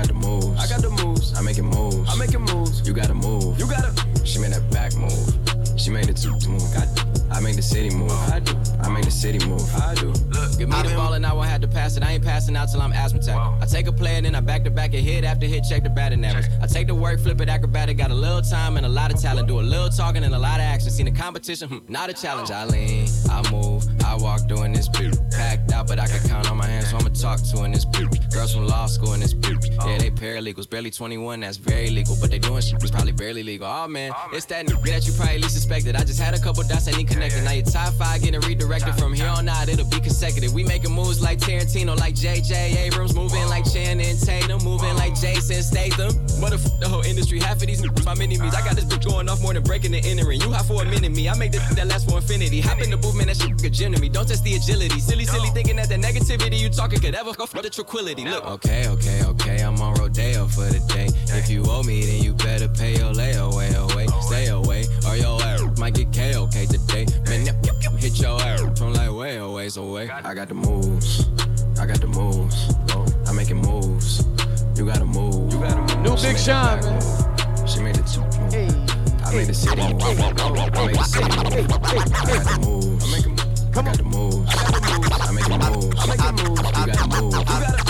got 0.00 0.08
the 0.08 0.14
moves. 0.14 0.58
I 0.58 0.66
got 0.66 0.82
the 0.82 0.90
moves. 0.90 1.38
I'm 1.38 1.44
making 1.44 1.66
moves. 1.66 2.10
I'm 2.10 2.18
making 2.18 2.40
moves. 2.40 2.86
You 2.86 2.94
gotta 2.94 3.14
move. 3.14 3.58
You 3.58 3.66
gotta. 3.66 3.92
She 4.24 4.38
made 4.38 4.52
that 4.52 4.70
back 4.70 4.94
move. 4.96 5.28
She 5.78 5.90
made 5.90 6.06
the 6.06 6.14
two 6.14 6.32
move. 6.48 6.62
I 7.30 7.40
made 7.40 7.54
the 7.54 7.62
city 7.62 7.94
move. 7.94 8.10
I 8.10 8.40
do. 8.40 8.52
I 8.80 8.88
made 8.88 9.04
the 9.04 9.10
city 9.10 9.44
move. 9.46 9.62
I 9.76 9.94
do. 9.94 10.08
Look, 10.08 10.58
give 10.58 10.68
me 10.68 10.82
the 10.82 10.94
ball 10.94 11.14
and 11.14 11.24
I 11.24 11.32
won't 11.32 11.48
have 11.48 11.60
to 11.62 11.68
pass 11.68 11.96
it. 11.96 12.02
I 12.02 12.12
ain't 12.12 12.24
passing 12.24 12.56
out 12.56 12.68
till 12.70 12.82
I'm 12.82 12.92
asthmatic. 12.92 13.34
I 13.34 13.66
take 13.66 13.86
a 13.86 13.92
play 13.92 14.16
and 14.16 14.26
then 14.26 14.34
I 14.34 14.40
back 14.40 14.64
to 14.64 14.70
back 14.70 14.94
and 14.94 15.02
hit 15.02 15.24
after 15.24 15.46
hit, 15.46 15.64
check 15.68 15.82
the 15.82 15.90
batting 15.90 16.24
average. 16.24 16.46
I 16.62 16.66
take 16.66 16.86
the 16.86 16.94
work, 16.94 17.20
flip 17.20 17.40
it 17.40 17.48
acrobatic. 17.48 17.96
Got 17.96 18.10
a 18.10 18.14
little 18.14 18.42
time 18.42 18.76
and 18.76 18.84
a 18.84 18.88
lot 18.88 19.12
of 19.12 19.20
talent. 19.20 19.48
Do 19.48 19.60
a 19.60 19.62
little 19.62 19.90
talking 19.90 20.24
and 20.24 20.34
a 20.34 20.38
lot 20.38 20.60
of 20.60 20.64
action. 20.64 20.90
Seen 20.90 21.06
the 21.06 21.12
competition, 21.12 21.68
hmm, 21.68 21.92
not 21.92 22.10
a 22.10 22.14
challenge. 22.14 22.50
I 22.50 22.64
lean, 22.64 23.06
I 23.30 23.48
move, 23.50 23.84
I 24.04 24.16
walk 24.16 24.46
doing 24.48 24.72
this. 24.72 24.88
Packed 25.30 25.72
out, 25.72 25.86
but 25.86 25.98
I 25.98 26.06
can 26.06 26.28
count 26.28 26.50
on 26.50 26.56
my 26.56 26.66
hands, 26.66 26.90
so 26.90 26.98
I'ma 26.98 27.10
talk 27.10 27.40
to 27.52 27.64
in 27.64 27.72
this. 27.72 27.86
Girls 28.32 28.54
from 28.54 28.66
law 28.66 28.86
school 28.86 29.12
in 29.14 29.20
this 29.20 29.32
beat. 29.34 29.58
Yeah, 29.84 29.98
they 29.98 30.10
paralegals, 30.10 30.68
barely 30.68 30.90
21, 30.90 31.40
that's 31.40 31.56
very 31.56 31.90
legal. 31.90 32.16
But 32.20 32.30
they 32.30 32.38
doing 32.38 32.62
shit 32.62 32.80
was 32.80 32.90
probably 32.90 33.12
barely 33.12 33.42
legal. 33.42 33.66
Oh, 33.66 33.84
oh 33.84 33.88
man, 33.88 34.12
it's 34.32 34.46
that 34.46 34.66
nigga 34.66 34.82
that 34.90 35.06
you 35.06 35.12
probably 35.14 35.38
least 35.38 35.54
suspected. 35.54 35.96
I 35.96 36.04
just 36.04 36.20
had 36.20 36.34
a 36.34 36.38
couple 36.38 36.62
dots 36.64 36.84
that 36.84 36.96
need 36.96 37.08
connected. 37.08 37.42
Now 37.44 37.52
your 37.52 37.64
top 37.64 37.94
five 37.94 38.22
getting 38.22 38.40
redirected 38.40 38.94
from 38.94 39.12
here 39.14 39.28
on 39.28 39.48
out, 39.48 39.68
it'll 39.68 39.88
be 39.88 40.00
consecutive. 40.00 40.52
We 40.52 40.64
making 40.64 40.92
moves 40.92 41.20
like 41.20 41.38
Tarantino, 41.38 41.98
like 41.98 42.14
JJ 42.14 42.76
Abrams, 42.76 43.14
moving 43.14 43.46
like 43.48 43.70
Channing 43.70 44.16
Tatum, 44.16 44.62
moving 44.62 44.94
like 44.96 45.18
Jason 45.20 45.62
Statham. 45.62 46.12
Motherfuck 46.40 46.78
the 46.80 46.88
whole 46.88 47.02
industry, 47.02 47.40
half 47.40 47.56
of 47.56 47.66
these 47.66 47.82
niggas 47.82 48.04
my 48.04 48.14
mini 48.14 48.38
me's. 48.38 48.54
I 48.54 48.62
got 48.64 48.76
this 48.76 48.84
bitch 48.84 49.08
going 49.08 49.28
off 49.28 49.40
more 49.42 49.54
than 49.54 49.62
breaking 49.62 49.94
and 49.94 50.04
entering. 50.04 50.40
You 50.40 50.50
hot 50.52 50.66
for 50.66 50.82
a 50.82 50.84
minute, 50.84 51.12
me. 51.12 51.28
I 51.28 51.34
make 51.36 51.52
this 51.52 51.66
that 51.74 51.86
last 51.86 52.08
for 52.08 52.16
infinity. 52.16 52.60
Hop 52.60 52.80
in 52.80 52.90
the 52.90 52.96
man, 53.14 53.26
that 53.28 53.36
shit 53.36 53.62
a 53.64 53.70
gym 53.70 53.92
to 53.92 54.00
me. 54.00 54.08
Don't 54.08 54.26
test 54.26 54.44
the 54.44 54.54
agility. 54.54 55.00
Silly, 55.00 55.24
silly 55.24 55.48
thinking 55.50 55.76
that 55.76 55.88
the 55.88 55.96
negativity 55.96 56.58
you 56.58 56.68
talking 56.68 57.00
could 57.00 57.14
ever 57.14 57.32
go 57.32 57.46
for 57.46 57.62
the 57.62 57.70
tranquility. 57.70 58.19
Look, 58.24 58.44
okay, 58.44 58.86
okay, 58.86 59.24
okay, 59.24 59.62
I'm 59.62 59.80
on 59.80 59.94
Rodeo 59.94 60.46
for 60.46 60.66
the 60.66 60.80
day. 60.92 61.08
If 61.36 61.48
you 61.48 61.64
owe 61.66 61.82
me, 61.82 62.04
then 62.04 62.22
you 62.22 62.34
better 62.34 62.68
pay 62.68 62.98
your 62.98 63.12
layaway 63.12 63.74
away. 63.74 64.06
Stay 64.22 64.48
away, 64.48 64.84
or 65.06 65.16
your 65.16 65.40
ass 65.42 65.62
might 65.78 65.94
get 65.94 66.12
KOK 66.12 66.68
today. 66.68 67.06
Man, 67.26 67.46
yep, 67.46 67.56
yep, 67.64 67.76
yep, 67.80 67.92
hit 67.94 68.20
your 68.20 68.38
ass 68.40 68.60
from 68.78 68.92
like 68.92 69.10
way 69.10 69.36
a 69.38 69.48
ways 69.48 69.78
away. 69.78 70.10
I 70.10 70.34
got 70.34 70.48
the 70.48 70.54
moves. 70.54 71.28
I 71.80 71.86
got 71.86 72.00
the 72.00 72.08
moves. 72.08 72.74
I'm 73.26 73.36
making 73.36 73.62
moves. 73.62 74.26
You 74.76 74.84
gotta 74.84 75.06
move. 75.06 75.52
You 75.52 75.60
gotta 75.60 75.80
move. 75.80 76.00
New 76.00 76.16
She 76.18 76.26
Big 76.26 76.36
made 76.36 76.40
Sean, 76.40 76.80
man. 76.80 77.66
She 77.66 77.80
made 77.80 77.96
it 77.96 78.06
two 78.06 78.20
move. 78.20 78.52
I 79.24 79.34
made 79.34 79.46
the 79.46 79.54
city. 79.54 79.80
I 79.80 79.92
made 79.92 80.96
the 80.96 81.04
city. 81.04 81.24
I 81.24 81.42
got 82.22 82.44
the 82.44 82.58
moves. 82.60 83.04
I 83.04 83.16
make 83.16 83.26
moves. 83.26 83.76
I 83.76 83.82
got 83.82 83.96
the 83.96 84.04
moves. 84.04 84.54
I 85.24 85.32
make 85.32 85.46
the 85.46 85.58
moves. 85.58 85.94
I 85.98 86.06
make 86.06 86.18
the 86.18 86.36
moves. 86.40 86.66
You 86.76 86.86
gotta 86.86 87.22
move. 87.22 87.34
You 87.34 87.44
gotta. 87.44 87.89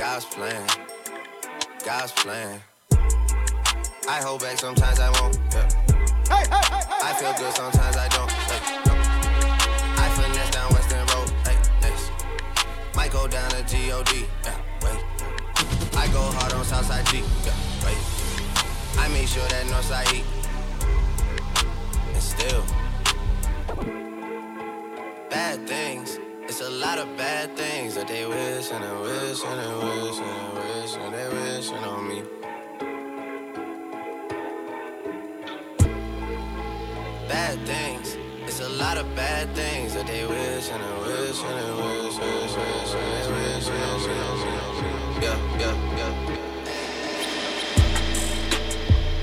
God's 0.00 0.24
plan, 0.24 0.66
God's 1.84 2.12
plan. 2.12 2.58
I 4.08 4.22
hold 4.22 4.40
back 4.40 4.56
sometimes 4.56 4.98
I 4.98 5.10
won't. 5.20 5.38
Yeah. 5.52 5.68
I 6.30 7.12
feel 7.20 7.34
good 7.34 7.54
sometimes 7.54 7.98
I 7.98 8.08
don't. 8.08 8.30
Hey, 8.32 8.80
no. 8.86 8.94
I 10.02 10.08
finesse 10.16 10.50
down 10.52 10.72
Weston 10.72 11.06
Road. 11.08 11.28
Hey, 11.44 11.56
next. 11.82 12.10
Might 12.96 13.12
go 13.12 13.28
down 13.28 13.50
to 13.50 13.62
G-O-D. 13.64 14.24
Yeah, 14.42 14.56
wait. 14.80 15.04
I 15.94 16.08
go 16.14 16.22
hard 16.32 16.54
on 16.54 16.64
Southside 16.64 17.04
G. 17.08 17.18
Yeah, 17.44 17.52
wait. 17.84 17.98
I 18.96 19.06
make 19.12 19.28
sure 19.28 19.46
that 19.48 19.66
Northside 19.66 20.14
eat. 20.14 20.24
And 22.14 22.22
still. 22.22 22.64
Bad 25.28 25.68
things. 25.68 26.18
It's 26.60 26.68
a 26.68 26.72
lot 26.72 26.98
of 26.98 27.16
bad 27.16 27.56
things 27.56 27.94
that 27.94 28.06
they 28.06 28.26
wish 28.26 28.70
and 28.70 28.84
they 28.84 28.96
wish 29.00 29.42
and 29.42 29.58
they 29.60 29.72
wish 29.80 30.18
and 30.18 30.28
they 30.28 30.60
wish 30.60 30.94
and 30.94 31.14
they 31.14 31.28
wishing 31.32 31.84
on 31.92 32.06
me. 32.06 32.22
bad 37.26 37.58
things. 37.66 38.18
It's 38.44 38.60
a 38.60 38.68
lot 38.68 38.98
of 38.98 39.06
bad 39.16 39.54
things 39.54 39.94
that 39.94 40.06
they 40.06 40.26
wish 40.26 40.70
and 40.70 40.82
they 40.84 40.96
wish 41.08 41.40
and 41.48 41.56
they 41.60 41.72
wish 41.80 42.18
and 42.18 42.28
they 42.28 42.52
wish 42.52 42.84
they 42.84 43.08
wish 43.08 43.64
and 43.68 43.80
they 43.80 44.34
wish. 44.36 44.84
Yeah, 45.24 45.38
yeah, 45.62 45.74
yeah. 45.96 46.12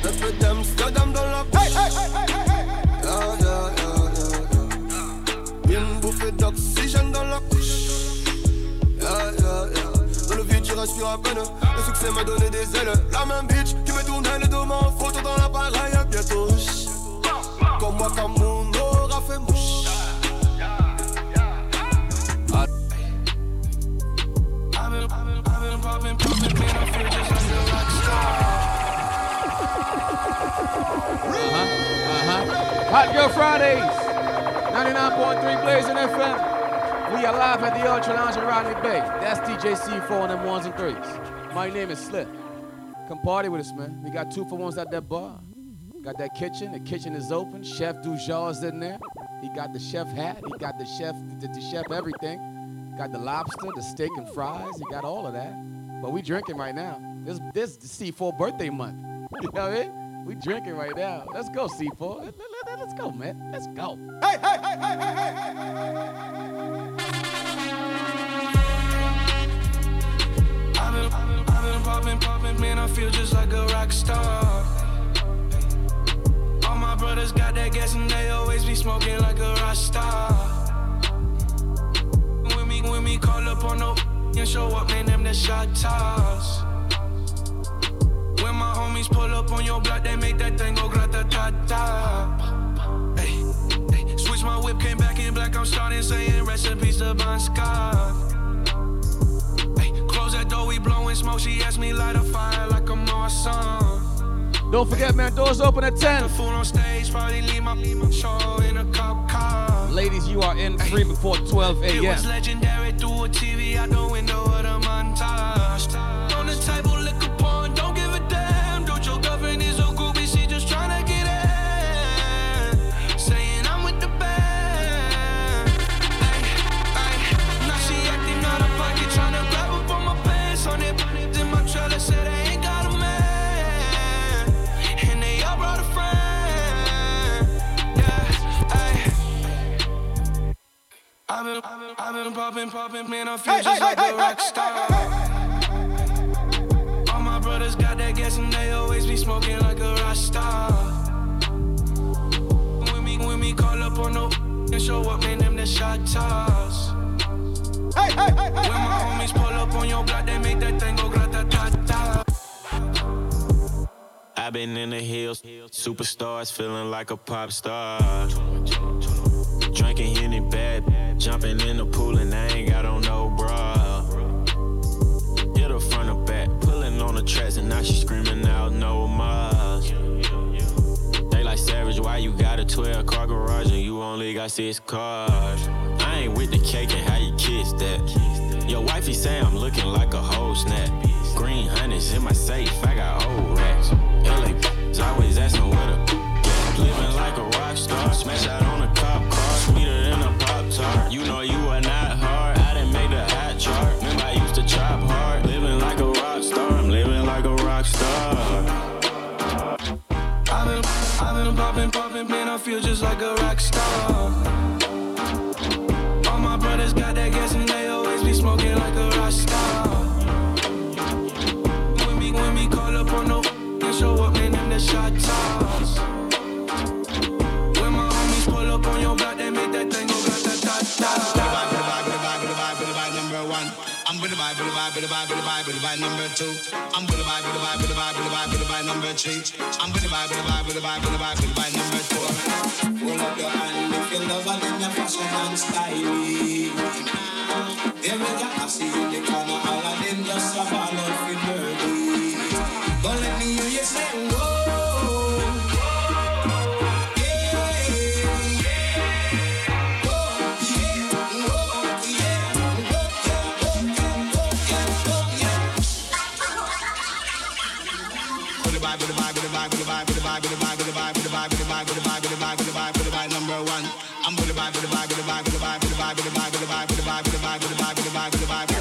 Lève 0.03 0.37
d'Amsterdam 0.39 1.13
dans 1.13 1.29
la 1.35 1.43
le 10.87 10.93
vide, 10.93 10.95
j'y 10.95 11.03
respire 11.03 11.07
à 11.09 11.17
peine. 11.17 11.37
Le 11.75 11.81
succès 11.83 12.11
m'a 12.11 12.23
donné 12.23 12.49
des 12.49 12.75
ailes. 12.75 12.91
La 13.11 13.25
même 13.25 13.47
bitch 13.47 13.75
qui 13.85 13.91
me 13.91 14.03
tournait 14.05 14.39
les 14.39 14.47
deux 14.47 14.65
mains 14.65 14.79
en 14.79 14.91
photo 14.91 15.19
dans 15.21 15.35
l'appareil. 15.35 15.93
À 15.93 16.03
bientôt. 16.03 16.47
Comme 17.79 17.95
moi, 17.97 18.11
comme 18.15 18.33
mon 18.37 18.71
aura 18.79 19.21
fait 19.21 19.39
mouche. 19.39 19.85
Ah. 22.53 22.65
I've 24.79 24.91
been, 24.91 25.03
I've 25.03 25.25
been, 25.25 25.41
I've 25.45 25.61
been 25.61 25.81
popping, 25.81 26.17
popping, 26.17 26.53
man, 26.59 26.75
I 26.75 26.85
feel 26.91 27.07
just 27.09 27.31
like 27.31 27.49
a 27.51 27.59
rock 27.71 27.89
star. 27.91 28.25
Uh-huh. 32.29 32.91
Hot 32.91 33.07
Girl 33.13 33.29
Fridays. 33.29 33.97
99.3 34.73 35.63
Blazing 35.63 35.97
FM. 35.97 36.56
We 37.17 37.25
are 37.25 37.35
live 37.35 37.63
at 37.63 37.73
the 37.73 37.91
Ultra 37.91 38.13
Lounge 38.13 38.37
in 38.37 38.43
Rodney 38.43 38.75
Bay. 38.75 38.99
That's 38.99 39.39
DJ 39.39 39.75
C4 39.75 40.21
and 40.21 40.31
them 40.33 40.43
ones 40.45 40.67
and 40.67 40.75
threes. 40.75 40.95
My 41.51 41.67
name 41.67 41.89
is 41.89 41.97
Slip. 41.97 42.27
Come 43.07 43.19
party 43.23 43.49
with 43.49 43.61
us, 43.61 43.73
man. 43.73 44.03
We 44.03 44.11
got 44.11 44.29
two 44.29 44.45
for 44.45 44.55
ones 44.55 44.77
at 44.77 44.91
that 44.91 45.09
bar. 45.09 45.39
Got 46.03 46.19
that 46.19 46.35
kitchen. 46.35 46.73
The 46.73 46.79
kitchen 46.79 47.15
is 47.15 47.31
open. 47.31 47.63
Chef 47.63 47.95
Dujar's 48.03 48.61
in 48.61 48.79
there. 48.79 48.99
He 49.41 49.49
got 49.49 49.73
the 49.73 49.79
chef 49.79 50.07
hat. 50.09 50.43
He 50.45 50.59
got 50.59 50.77
the 50.77 50.85
chef, 50.85 51.15
the, 51.39 51.47
the 51.47 51.59
chef 51.59 51.91
everything. 51.91 52.93
Got 52.99 53.11
the 53.11 53.17
lobster, 53.17 53.67
the 53.75 53.81
steak 53.81 54.11
and 54.15 54.29
fries. 54.29 54.77
He 54.77 54.85
got 54.91 55.03
all 55.03 55.25
of 55.25 55.33
that. 55.33 55.55
But 56.03 56.11
we 56.11 56.21
drinking 56.21 56.57
right 56.57 56.75
now. 56.75 57.01
This 57.23 57.39
this 57.51 57.77
C4 57.77 58.37
birthday 58.37 58.69
month. 58.69 59.03
You 59.41 59.49
know 59.55 59.69
what 59.69 59.73
I 59.73 59.83
mean? 59.85 60.25
We 60.27 60.35
drinking 60.35 60.75
right 60.75 60.95
now. 60.95 61.25
Let's 61.33 61.49
go 61.49 61.67
C4. 61.67 62.25
Let, 62.25 62.35
let, 62.67 62.87
us 62.87 62.93
go, 62.93 63.09
man. 63.09 63.49
Let's 63.51 63.65
go. 63.67 63.97
Hey, 64.21 64.37
hey, 64.37 64.57
hey, 64.61 64.77
hey, 64.77 64.97
hey, 64.99 65.15
hey, 65.15 65.73
hey. 66.13 66.27
I've 66.27 66.73
been, 66.73 66.86
Popping, 71.83 72.19
popping, 72.19 72.61
man. 72.61 72.77
I 72.79 72.87
feel 72.87 73.09
just 73.09 73.33
like 73.33 73.53
a 73.53 73.65
rock 73.67 73.91
star. 73.91 74.65
All 76.67 76.75
my 76.75 76.95
brothers 76.95 77.31
got 77.31 77.55
that 77.55 77.71
gas 77.73 77.95
and 77.95 78.09
they 78.09 78.29
always 78.29 78.65
be 78.65 78.75
like 79.21 79.39
a. 79.39 79.57
When 82.89 83.03
when 83.03 83.03
call 83.17 83.47
up 83.47 83.63
on 83.63 83.79
no 83.79 83.95
and 84.37 84.47
show 84.47 84.67
up, 84.67 84.89
man, 84.89 85.05
them 85.05 85.23
the 85.23 85.33
shot 85.33 85.67
toss. 85.75 86.61
When 88.41 88.55
my 88.55 88.73
homies 88.75 89.09
pull 89.09 89.33
up 89.33 89.51
on 89.51 89.65
your 89.65 89.81
block, 89.81 90.03
they 90.03 90.15
make 90.15 90.37
that 90.37 90.57
thing 90.57 90.75
go 90.75 90.87
grata 90.87 91.25
ta 91.29 91.51
ta. 91.67 92.56
Hey, 94.47 94.53
hey, 94.53 94.55
switch 94.55 94.55
my 94.55 94.57
whip, 94.57 94.79
came 94.79 94.97
back 94.97 95.19
in 95.19 95.33
black. 95.33 95.55
I'm 95.55 95.65
starting 95.65 96.01
saying 96.01 96.45
recipes 96.45 96.97
to 96.97 97.13
Bon 97.13 97.39
Scott. 97.39 98.15
Hey, 99.77 99.91
close 100.07 100.33
that 100.33 100.49
door, 100.49 100.67
we 100.67 100.79
blowing 100.79 101.15
smoke. 101.15 101.39
She 101.39 101.61
asked 101.61 101.79
me 101.79 101.93
light 101.93 102.15
a 102.15 102.21
fire 102.21 102.67
like 102.67 102.89
I'm 102.89 103.05
Morrison. 103.05 104.71
Don't 104.71 104.89
forget, 104.89 105.15
man, 105.15 105.33
doors 105.33 105.61
open 105.61 105.83
at 105.83 105.95
10. 105.95 106.23
The 106.23 106.29
fool 106.29 106.47
on 106.47 106.65
stage 106.65 107.11
probably 107.11 107.41
leave 107.41 107.63
my, 107.63 107.73
leave 107.75 107.97
my 107.97 108.09
show 108.11 108.57
in 108.69 108.77
a 108.77 108.85
cop 108.91 109.29
car. 109.29 109.89
Ladies, 109.89 110.27
you 110.27 110.41
are 110.41 110.57
in 110.57 110.77
free 110.77 111.03
before 111.03 111.37
12 111.37 111.83
It 111.83 112.01
was 112.01 112.23
a.m. 112.25 112.29
legendary 112.29 112.91
through 112.93 113.25
a 113.25 113.29
TV 113.29 113.77
out 113.77 113.89
the 113.89 114.07
window 114.11 114.43
of 114.43 114.63
the 114.63 114.79
montage. 114.87 115.95
On 116.35 116.45
the 116.45 116.55
table, 116.55 116.96
I've 141.37 141.45
been, 141.45 141.61
I've 141.99 142.15
been, 142.15 142.33
popping, 142.33 142.71
popping, 142.71 143.07
man. 143.11 143.27
I 143.27 143.37
feel 143.37 143.53
Hey, 143.53 143.61
just 143.61 143.79
hey, 143.79 143.85
like 143.85 143.99
hey, 143.99 144.09
a 144.09 144.11
hey, 144.11 144.17
rock 144.17 144.39
hey, 144.39 144.47
star. 144.47 144.89
All 147.13 147.21
my 147.21 147.37
brothers 147.39 147.75
got 147.75 147.99
that 147.99 148.15
gas 148.15 148.37
and 148.37 148.51
they 148.51 148.71
always 148.71 149.05
be 149.05 149.15
smoking 149.15 149.59
like 149.59 149.79
a 149.79 149.93
rock 150.01 150.15
star. 150.15 150.71
When 152.91 153.03
me, 153.03 153.19
when 153.19 153.39
me 153.39 153.53
call 153.53 153.83
up 153.83 153.99
on 153.99 154.15
no 154.15 154.31
and 154.73 154.81
show 154.81 155.07
up, 155.07 155.21
man, 155.21 155.37
them 155.37 155.55
the 155.55 155.67
shot 155.67 155.99
toss. 156.07 156.89
Hey, 157.93 158.09
hey, 158.09 158.31
hey, 158.31 158.49
hey, 158.49 158.69
When 158.69 158.81
my 158.81 158.97
homies 159.05 159.31
pull 159.31 159.45
up 159.45 159.71
on 159.75 159.87
your 159.87 160.03
block, 160.05 160.25
they 160.25 160.39
make 160.39 160.59
that 160.59 160.79
thing 160.79 160.95
go 160.95 161.07
grata 161.07 161.45
ta 161.51 161.69
ta. 161.85 162.23
I've 164.35 164.53
been 164.53 164.75
in 164.75 164.89
the 164.89 165.01
hills, 165.01 165.43
superstars 165.69 166.51
feeling 166.51 166.89
like 166.89 167.11
a 167.11 167.17
pop 167.17 167.51
star. 167.51 168.27
Drinking 169.73 170.15
Henny 170.15 170.39
bad, 170.39 170.87
jumping 171.17 171.59
in 171.61 171.77
the 171.77 171.85
pool 171.85 172.17
and 172.17 172.33
I 172.33 172.47
ain't 172.47 172.69
got 172.69 172.85
on 172.85 173.01
no 173.01 173.29
bra. 173.29 174.03
Hit 175.55 175.71
her 175.71 175.79
front 175.79 176.09
or 176.09 176.23
back, 176.25 176.49
pulling 176.61 177.01
on 177.01 177.15
the 177.15 177.23
tracks 177.23 177.57
and 177.57 177.67
now 177.67 177.81
she 177.81 177.93
screaming 177.93 178.45
out 178.47 178.71
no 178.73 179.07
more. 179.07 179.81
They 181.31 181.43
like 181.43 181.57
savage, 181.57 181.99
why 181.99 182.17
you 182.17 182.31
got 182.33 182.59
a 182.59 182.65
12 182.65 183.05
car 183.05 183.27
garage 183.27 183.71
and 183.71 183.81
you 183.81 184.01
only 184.01 184.33
got 184.33 184.51
six 184.51 184.79
cars? 184.79 185.67
I 185.99 186.19
ain't 186.23 186.37
with 186.37 186.51
the 186.51 186.59
cake 186.59 186.91
and 186.93 187.07
how 187.09 187.17
you 187.17 187.33
kiss 187.35 187.73
that. 187.73 188.65
Your 188.69 188.81
wifey 188.81 189.13
say 189.13 189.39
I'm 189.39 189.57
looking 189.57 189.85
like 189.85 190.13
a 190.13 190.21
whole 190.21 190.55
snap. 190.55 190.89
Green 191.35 191.67
honey's 191.67 192.13
in 192.13 192.23
my 192.23 192.33
safe, 192.33 192.71
I 192.83 192.95
got 192.95 193.25
old 193.25 193.57
racks. 193.57 193.91
LA 194.23 194.53
always 194.99 195.37
asking 195.37 195.69
where 195.69 195.86
feel 212.67 212.81
just 212.81 213.01
like 213.01 213.21
a 213.21 213.33
rock 213.35 213.61
star. 213.61 213.76
Vibe, 235.17 235.29
with 235.29 235.37
the 235.37 235.45
vibe, 235.45 235.65
with 235.65 235.75
the 235.75 235.81
vibe, 235.81 235.97
with 235.97 236.01
the 236.01 236.07
number 236.07 236.27
two. 236.35 236.53
I'm 236.93 237.05
with 237.07 237.17
the 237.17 237.23
vibe, 237.23 237.41
with 237.45 237.53
the 237.53 237.61
vibe, 237.65 237.77
with 237.81 237.89
the 237.89 237.97
vibe, 237.97 238.13
with 238.13 238.27
the 238.27 238.35
vibe, 238.35 238.49
with 238.51 238.61
the 238.61 238.69
vibe 238.69 238.85
number 238.85 239.13
three. 239.13 239.41
I'm 239.81 239.89
with 239.91 240.03
the 240.03 240.09
vibe, 240.09 240.29
with 240.29 240.37
the 240.37 240.45
vibe, 240.45 240.65
with 240.65 240.75
the 240.77 240.81
vibe, 240.81 241.01
with 241.01 241.13
the 241.13 241.17
vibe, 241.17 241.37
with 241.41 241.49
the 241.49 241.57
vibe 241.57 241.73
number 241.73 242.01
four. 242.11 242.29
Hold 243.01 243.21
up 243.21 243.37
your 243.37 243.49
hand 243.49 243.93
if 243.97 244.11
you 244.13 244.19
love 244.27 244.47
and 244.47 244.61
then 244.61 244.81
your 244.81 244.91
fashion 244.93 245.25
and. 245.25 245.57
There 247.97 248.17
we 248.17 248.23
go, 248.23 248.45
I 248.45 248.67
see 248.67 248.85
you 248.85 248.93
in 248.93 249.11
the 249.11 249.19
corner, 249.25 249.57
all 249.57 249.83
of 249.83 249.97
them 249.99 250.23
just 250.23 250.55
a 250.55 250.63
ball 250.69 250.95
of 250.95 251.46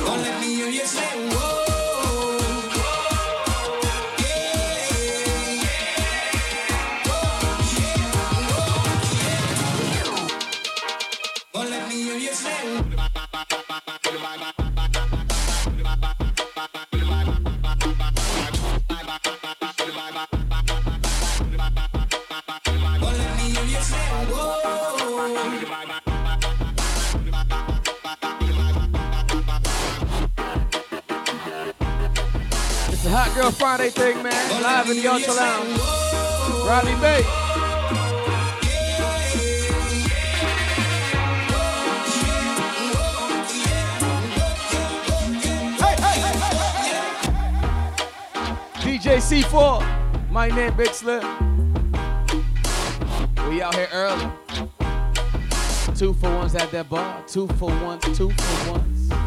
Don't 0.05 0.22
let 0.22 0.41
me 0.41 0.55
hear 0.55 0.68
you 0.68 0.87
say 0.87 1.26
Hot 33.27 33.35
Girl 33.35 33.51
Friday 33.51 33.91
thing, 33.91 34.22
man. 34.22 34.62
Live 34.62 34.89
in 34.89 34.99
the 34.99 35.09
Ultra 35.09 35.35
Lounge. 35.35 35.79
Rodney 36.64 36.95
Bay. 37.01 37.22
DJ 48.81 49.18
C4, 49.18 50.31
my 50.31 50.49
name 50.49 50.77
Big 50.77 50.95
Slim. 50.95 51.22
We 53.49 53.61
out 53.61 53.74
here 53.74 53.89
early. 53.93 54.31
Two 55.97 56.14
for 56.14 56.31
ones 56.33 56.55
at 56.55 56.70
that 56.70 56.89
bar. 56.89 57.24
Two 57.27 57.49
for 57.59 57.70
ones, 57.83 58.05
two 58.16 58.31
for 58.31 58.70
ones. 58.70 59.26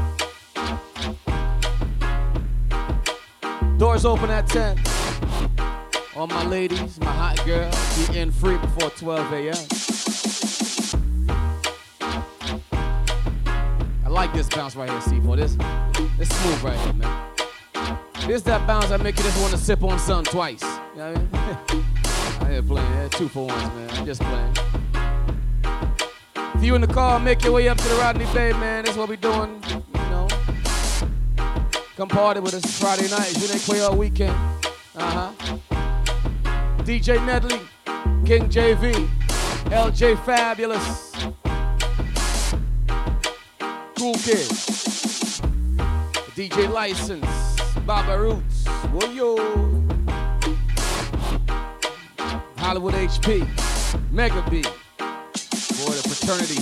Doors 3.80 4.04
open 4.04 4.30
at 4.30 4.46
10. 4.50 4.78
All 6.14 6.28
my 6.28 6.46
ladies, 6.46 7.00
my 7.00 7.14
hot 7.14 7.42
girl, 7.46 7.72
be 7.96 8.20
in 8.20 8.30
free 8.30 8.58
before 8.58 8.90
12 8.90 9.32
a.m. 9.32 9.56
I 14.06 14.10
like 14.10 14.34
this 14.34 14.50
bounce 14.50 14.76
right 14.76 14.90
here, 14.90 15.00
C4. 15.00 15.38
This, 15.38 15.56
this 16.18 16.28
smooth 16.28 16.62
right 16.62 16.78
here, 16.78 16.92
man. 16.92 17.30
This 18.28 18.42
that 18.42 18.68
bounce 18.68 18.92
I 18.92 18.98
make 18.98 19.16
you 19.16 19.24
just 19.24 19.40
want 19.40 19.54
to 19.54 19.58
sip 19.58 19.82
on 19.82 19.98
something 19.98 20.30
twice. 20.30 20.62
You 20.62 20.98
know 20.98 21.14
what 21.14 21.40
I 21.40 21.74
mean? 21.74 21.86
I 22.42 22.52
here 22.52 22.64
playing. 22.64 22.92
Yeah, 22.92 23.08
two 23.08 23.30
for 23.30 23.48
ones, 23.48 23.64
man. 23.64 23.90
I'm 23.92 24.06
just 24.06 24.22
playing. 24.22 24.56
If 26.56 26.66
you 26.66 26.76
in 26.76 26.82
the 26.82 26.88
car, 26.88 27.18
make 27.18 27.46
your 27.46 27.54
way 27.54 27.70
up 27.70 27.78
to 27.78 27.88
the 27.88 27.96
Rodney 27.96 28.26
Bay, 28.34 28.52
man. 28.52 28.84
That's 28.84 28.98
what 28.98 29.08
we 29.08 29.16
doing. 29.16 29.64
Come 32.00 32.08
party 32.08 32.39
with 32.39 32.54
us 32.54 32.80
Friday 32.80 33.10
night. 33.10 33.34
You 33.34 33.41
didn't 33.41 33.60
play 33.60 33.82
all 33.82 33.93
weekend. 33.93 34.32
Uh 34.95 35.34
huh. 35.36 35.58
DJ 36.86 37.18
Nedley, 37.26 37.60
King 38.26 38.47
JV, 38.47 38.93
LJ 39.66 40.18
Fabulous, 40.24 41.12
Cool 43.97 44.14
Kid, 44.14 44.47
DJ 46.38 46.72
License, 46.72 47.28
Baba 47.86 48.18
Roots, 48.18 48.64
Woyo, 48.93 49.36
Hollywood 52.60 52.93
HP, 52.93 53.45
Mega 54.10 54.41
B 54.50 54.64
eternity. 56.24 56.60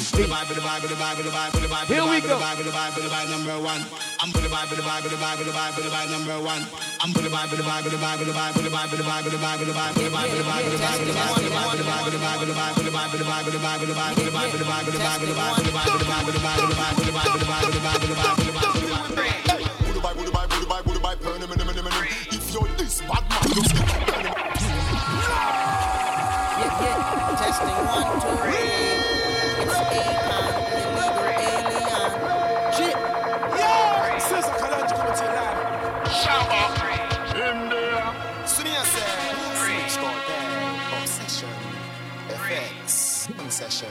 Here 1.88 2.06
we 2.06 2.22
go. 2.22 2.38
Number 3.30 3.60
one. 3.62 3.82
I'm 4.22 4.32
number 6.12 6.40
one. 6.42 6.64
If 22.30 22.54
you're 22.54 22.68
this 22.78 23.02
bad 23.02 23.24
man, 23.30 23.50
you. 23.56 23.64
Yeah, 26.60 26.82
yeah. 26.82 27.38
Testing 27.38 27.80
one, 27.88 28.22
two, 28.22 28.38
three 28.44 29.17
session. 43.58 43.90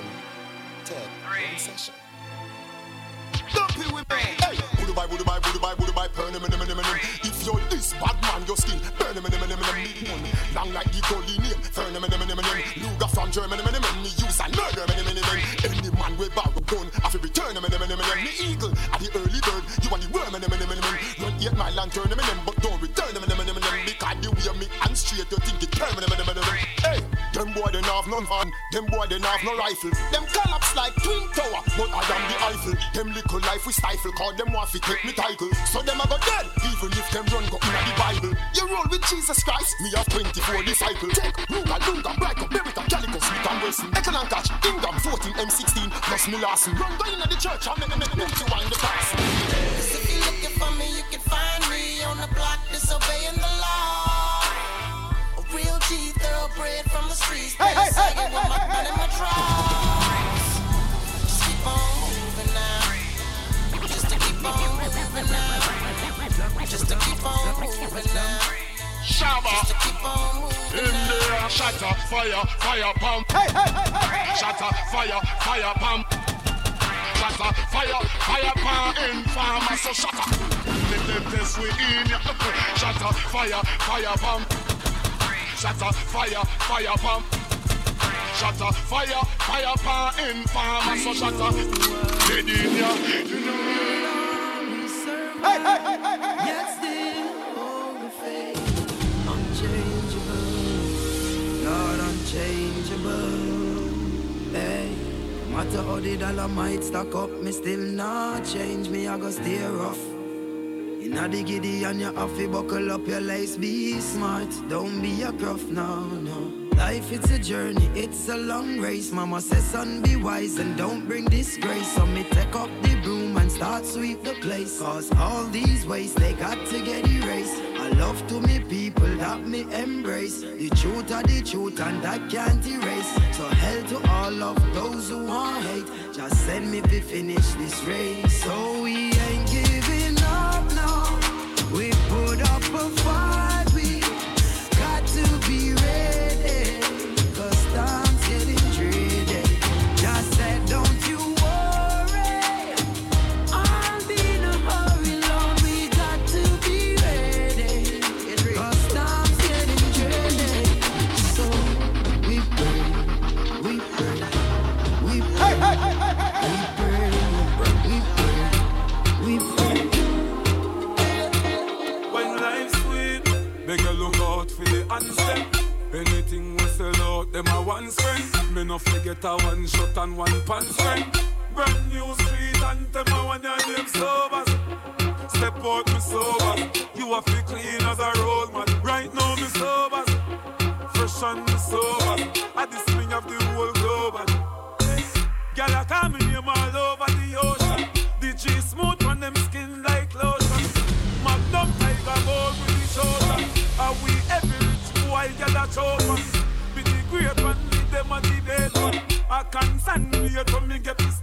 Ted, 0.85 1.09
three 1.27 1.59
session. 1.59 1.95
Dumpy 3.53 3.93
with 3.93 4.09
me. 4.09 4.17
Hey, 4.17 4.57
woody 4.79 4.93
bye, 4.93 5.07
woody 5.07 5.25
bye, 5.25 5.41
woody 5.45 5.59
bye, 5.59 5.75
woody 5.75 5.93
bye. 5.93 6.07
Pernim, 6.09 6.41
pernim 6.41 7.16
your 8.47 8.57
skin 8.57 8.79
burn 8.99 9.17
him, 9.19 9.27
him, 9.27 9.43
him, 9.43 9.59
him. 9.59 10.21
Long 10.55 10.73
like 10.73 10.87
the 10.95 11.01
Gully 11.11 11.37
name, 11.43 11.59
burn 11.75 11.95
him, 11.95 12.03
him, 12.03 12.15
him, 12.15 12.39
him. 12.39 12.49
Luger 12.79 13.11
from 13.11 13.31
Germany, 13.31 13.63
him, 13.63 13.75
him. 13.75 13.87
Me 14.03 14.11
use 14.15 14.41
and 14.41 14.55
murder 14.55 14.87
him, 14.87 15.03
him, 15.03 15.19
him. 15.19 15.27
Any 15.67 15.91
man 15.99 16.15
with 16.17 16.35
barrel 16.35 16.63
gun, 16.67 16.87
feel 17.11 17.21
return 17.21 17.57
him, 17.59 17.65
him, 17.67 17.75
him, 17.75 17.91
him. 17.91 18.01
Me 18.23 18.33
eagle 18.39 18.71
at 18.71 18.99
the 19.03 19.11
early 19.19 19.41
bird, 19.43 19.65
you 19.83 19.91
are 19.91 19.99
the 19.99 20.09
worm, 20.15 20.35
him, 20.35 20.43
him, 20.47 20.55
him, 20.55 20.71
him. 20.71 20.87
Run 21.19 21.35
eight 21.43 21.57
mile 21.59 21.81
and 21.81 21.91
turn 21.93 22.09
him, 22.09 22.19
him, 22.23 22.39
but 22.47 22.57
don't 22.63 22.81
return 22.81 23.13
him, 23.15 23.23
him, 23.27 23.35
him, 23.35 23.59
him. 23.59 23.87
Because 23.87 24.17
the 24.23 24.31
way 24.31 24.59
me 24.63 24.67
and 24.87 24.95
straight, 24.97 25.27
you 25.27 25.39
think 25.43 25.63
it 25.63 25.73
turn 25.75 25.91
him, 25.91 26.07
him, 26.07 26.23
him, 26.23 26.31
him. 26.31 26.47
Hey, 26.87 27.01
them 27.37 27.53
boy 27.53 27.69
they 27.69 27.85
have 27.85 28.09
none 28.09 28.25
fun, 28.25 28.51
them 28.73 28.87
boy 28.87 29.05
they 29.07 29.21
have 29.21 29.45
no 29.45 29.53
rifle. 29.61 29.93
Them 30.09 30.25
collapse 30.33 30.73
like 30.73 30.97
twin 31.05 31.21
tower, 31.37 31.61
but 31.77 31.93
I 31.93 32.01
am 32.17 32.23
the 32.33 32.37
Eiffel. 32.49 32.75
Them 32.97 33.13
little 33.13 33.41
life 33.45 33.67
we 33.67 33.73
stifle, 33.77 34.13
call 34.13 34.33
them 34.33 34.53
want 34.53 34.73
to 34.73 34.81
take 34.81 35.05
me 35.05 35.13
title. 35.13 35.53
So 35.69 35.85
them 35.85 36.01
a 36.01 36.09
go 36.09 36.17
dead, 36.17 36.49
even 36.65 36.91
if 36.97 37.07
them 37.13 37.29
run 37.29 37.45
go 37.53 37.61
in 37.61 37.73
the 37.77 37.95
Bible. 38.01 38.33
You 38.57 38.65
roll 38.73 38.89
with 38.89 39.05
Jesus 39.05 39.45
Christ, 39.45 39.77
me 39.85 39.93
have 39.93 40.09
24 40.09 40.65
disciples. 40.65 41.13
Take 41.13 41.37
Ruga, 41.53 41.77
Lunga, 41.85 42.17
Brighton, 42.17 42.49
Beretta, 42.49 42.83
Calico, 42.89 43.21
Smith 43.21 43.51
and 43.53 43.63
Wesson. 43.63 43.89
Echelon 43.93 44.27
Catch, 44.33 44.49
Ingham, 44.65 44.97
14, 44.97 45.33
M16, 45.37 45.93
plus 46.09 46.29
me 46.29 46.41
Larson. 46.41 46.73
Run 46.81 46.93
go 46.97 47.05
in 47.13 47.21
the 47.21 47.37
church, 47.37 47.69
I'm 47.69 47.77
gonna 47.77 48.01
make 48.01 48.17
you 48.17 48.25
the 48.25 48.79
pass. 48.81 49.13
If 49.93 50.09
you're 50.09 50.25
looking 50.25 50.57
for 50.57 50.73
me, 50.81 50.89
you 50.97 51.05
can 51.13 51.21
find 51.21 51.61
me 51.69 52.01
on 52.09 52.17
the 52.17 52.33
block 52.33 52.65
disobeying 52.73 53.37
the 53.37 53.53
law. 53.61 53.76
A 56.47 56.49
real 56.49 56.55
G 56.55 56.63
thoroughbred 56.63 56.91
from 56.91 57.09
the 57.09 57.15
streets. 57.15 57.55
Hey, 57.55 57.75
hey, 57.75 57.91
hey, 57.91 58.13
hey, 58.15 58.31
with 58.31 58.49
my 58.49 58.59
gun 58.71 58.87
and 58.87 58.97
my 58.97 59.07
drawers. 59.19 60.47
Just 61.27 61.43
keep 61.43 61.67
on 61.67 61.91
moving 62.07 62.53
now. 62.55 62.87
Just 63.87 64.07
to 64.11 64.17
keep 64.19 64.45
on 64.47 64.55
moving 64.79 65.27
now. 65.27 65.59
Just 66.67 66.87
to 66.87 66.95
keep 67.03 67.27
on 67.27 67.59
moving 67.59 68.15
now. 68.15 68.39
Shabba. 69.03 69.51
Just 69.51 69.71
to 69.71 69.77
keep 69.83 70.05
on 70.05 70.43
moving 70.43 70.87
In 70.87 70.95
there, 71.11 71.51
shatter, 71.51 71.95
fire, 72.07 72.45
fire, 72.63 72.93
pump. 72.97 73.27
Hey, 73.33 73.51
hey, 73.51 73.71
hey, 73.71 73.91
hey. 74.07 74.37
Shatter, 74.37 74.71
fire, 74.93 75.21
fire, 75.43 75.75
pump. 75.83 76.07
Shatter, 77.19 77.51
fire, 77.75 78.01
fire, 78.23 78.55
pump. 78.55 78.99
In 79.03 79.25
farmer, 79.35 79.77
so 79.77 79.93
shatter. 79.93 80.31
Let 80.91 81.03
them 81.07 81.25
test 81.33 81.59
we 81.59 81.71
in 81.71 82.07
ya. 82.07 82.19
Shatter, 82.77 83.13
fire, 83.35 83.63
fire, 83.83 84.15
pump. 84.19 84.86
Shatter, 85.67 85.93
fire, 85.93 86.45
fire, 86.61 86.97
pump. 86.99 87.25
Shatter, 88.37 88.73
fire, 88.87 89.23
fire, 89.41 89.75
pump. 89.79 90.19
In 90.21 90.45
farmer, 90.45 90.97
so 90.97 91.13
shatter. 91.13 91.51
Dead 92.29 92.49
in 92.49 92.77
ya. 92.77 92.91
Hey, 95.43 95.59
hey, 95.67 95.79
hey, 95.87 95.99
hey, 96.05 96.19
hey. 96.23 96.47
Yet 96.47 96.67
still 96.77 97.31
hold 97.57 97.97
the 98.01 98.11
faith. 98.11 98.63
Unchangeable. 99.27 100.47
Lord, 101.65 102.01
unchangeable. 102.11 103.35
Hey, 104.53 104.87
no 105.51 105.57
matter 105.57 105.83
how 105.83 105.99
the 105.99 106.17
dollar 106.17 106.47
might 106.47 106.85
stack 106.85 107.13
up, 107.17 107.31
me 107.43 107.51
still 107.51 107.81
not 107.81 108.45
change. 108.45 108.89
Me, 108.89 109.09
I 109.09 109.19
go 109.19 109.31
stay 109.33 109.67
rough. 109.67 110.16
Inna 111.07 111.29
the 111.29 111.41
giddy 111.45 111.85
and 111.85 112.01
you 112.01 112.13
have 112.13 112.37
to 112.37 112.49
buckle 112.49 112.91
up 112.91 113.07
your 113.07 113.21
lace. 113.21 113.57
Be 113.57 114.01
smart, 114.01 114.49
don't 114.69 115.01
be 115.01 115.23
a 115.23 115.31
gruff, 115.31 115.63
no, 115.67 116.05
no. 116.05 116.67
Life 116.77 117.13
it's 117.13 117.31
a 117.31 117.39
journey, 117.39 117.89
it's 117.95 118.29
a 118.29 118.37
long 118.37 118.81
race. 118.81 119.13
Mama 119.13 119.41
says, 119.41 119.63
son, 119.63 120.03
be 120.03 120.17
wise 120.17 120.59
and 120.59 120.77
don't 120.77 121.07
bring 121.07 121.27
disgrace. 121.27 121.87
So 121.95 122.05
me 122.07 122.25
take 122.25 122.57
up 122.57 122.69
the 122.83 122.97
broom 123.05 123.37
and 123.37 123.53
start 123.53 123.87
sweep 123.87 124.25
the 124.25 124.35
place. 124.43 124.81
Cause 124.81 125.13
all 125.17 125.45
these 125.45 125.87
ways 125.87 126.13
they 126.13 126.33
got 126.33 126.59
to 126.67 126.85
get 126.85 127.09
erased. 127.09 127.63
I 127.79 127.89
love 127.91 128.27
to 128.27 128.41
me 128.41 128.59
people 128.59 129.17
that 129.19 129.47
me 129.47 129.61
embrace. 129.73 130.41
The 130.41 130.71
truth 130.71 131.13
are 131.13 131.23
the 131.23 131.41
truth 131.41 131.79
and 131.79 132.03
that 132.03 132.29
can't 132.29 132.67
erase. 132.67 133.37
So 133.37 133.45
hell 133.47 133.83
to 133.91 134.11
all 134.11 134.43
of 134.43 134.75
those 134.75 135.11
who 135.11 135.25
want 135.25 135.65
hate. 135.67 135.87
Just 136.13 136.47
send 136.47 136.69
me 136.69 136.81
to 136.81 137.01
finish 137.01 137.47
this 137.53 137.81
race. 137.85 138.43
So 138.43 138.83
we 138.83 139.06
them 177.37 177.47
a 177.49 177.61
one 177.61 177.91
friend. 177.91 178.55
Me 178.55 178.65
no 178.65 178.79
forget 178.79 179.23
a 179.25 179.37
one 179.45 179.67
shot 179.67 179.97
and 179.99 180.17
one 180.17 180.41
pants 180.47 180.75
friend. 180.81 181.05
Brand 181.55 181.93
new 181.93 182.15
street 182.15 182.63
and 182.65 182.91
them 182.95 183.07
a 183.13 183.25
one 183.27 183.43
your 183.43 183.59
name 183.69 183.87
sobers. 183.89 184.49
Step 185.29 185.57
out 185.63 185.87
me 185.93 186.01
sober. 186.01 186.55
You 186.95 187.13
a 187.15 187.21
fi 187.21 187.43
clean 187.43 187.83
as 187.91 187.99
a 187.99 188.11
road 188.23 188.55
man. 188.55 188.83
Right 188.83 189.13
now 189.13 189.35
me 189.37 189.49
sobers. 189.61 190.11
Fresh 190.95 191.23
and 191.29 191.45
me 191.47 191.57
sober. 191.59 192.17
At 192.57 192.71
the 192.71 192.79
swing 192.89 193.13
of 193.13 193.29
the 193.29 193.39
whole 193.53 193.73
globe. 193.81 194.17
Girl, 195.57 195.77
I 195.77 195.85
call 195.85 196.09
me 196.09 196.19
name 196.33 196.49
all 196.49 196.77
over 196.89 197.11
the 197.21 197.29
ocean. 197.37 197.89
The 198.21 198.33
G 198.33 198.49
smooth 198.61 199.05
on 199.05 199.21
them 199.21 199.37
skin 199.37 199.83
like 199.83 200.15
lotion. 200.15 200.71
Magnum 201.23 201.69
tiger 201.81 202.19
gold 202.25 202.57
with 202.65 202.77
the 202.81 202.87
shoulder. 202.97 203.39
Are 203.79 203.95
we 204.05 204.13
every 204.33 204.59
rich 204.67 204.89
boy, 205.05 205.29
girl, 205.39 205.57
a 205.63 206.46
wait 210.37 210.47
till 210.47 210.61
me 210.61 210.79
get 210.79 210.99
the 210.99 211.16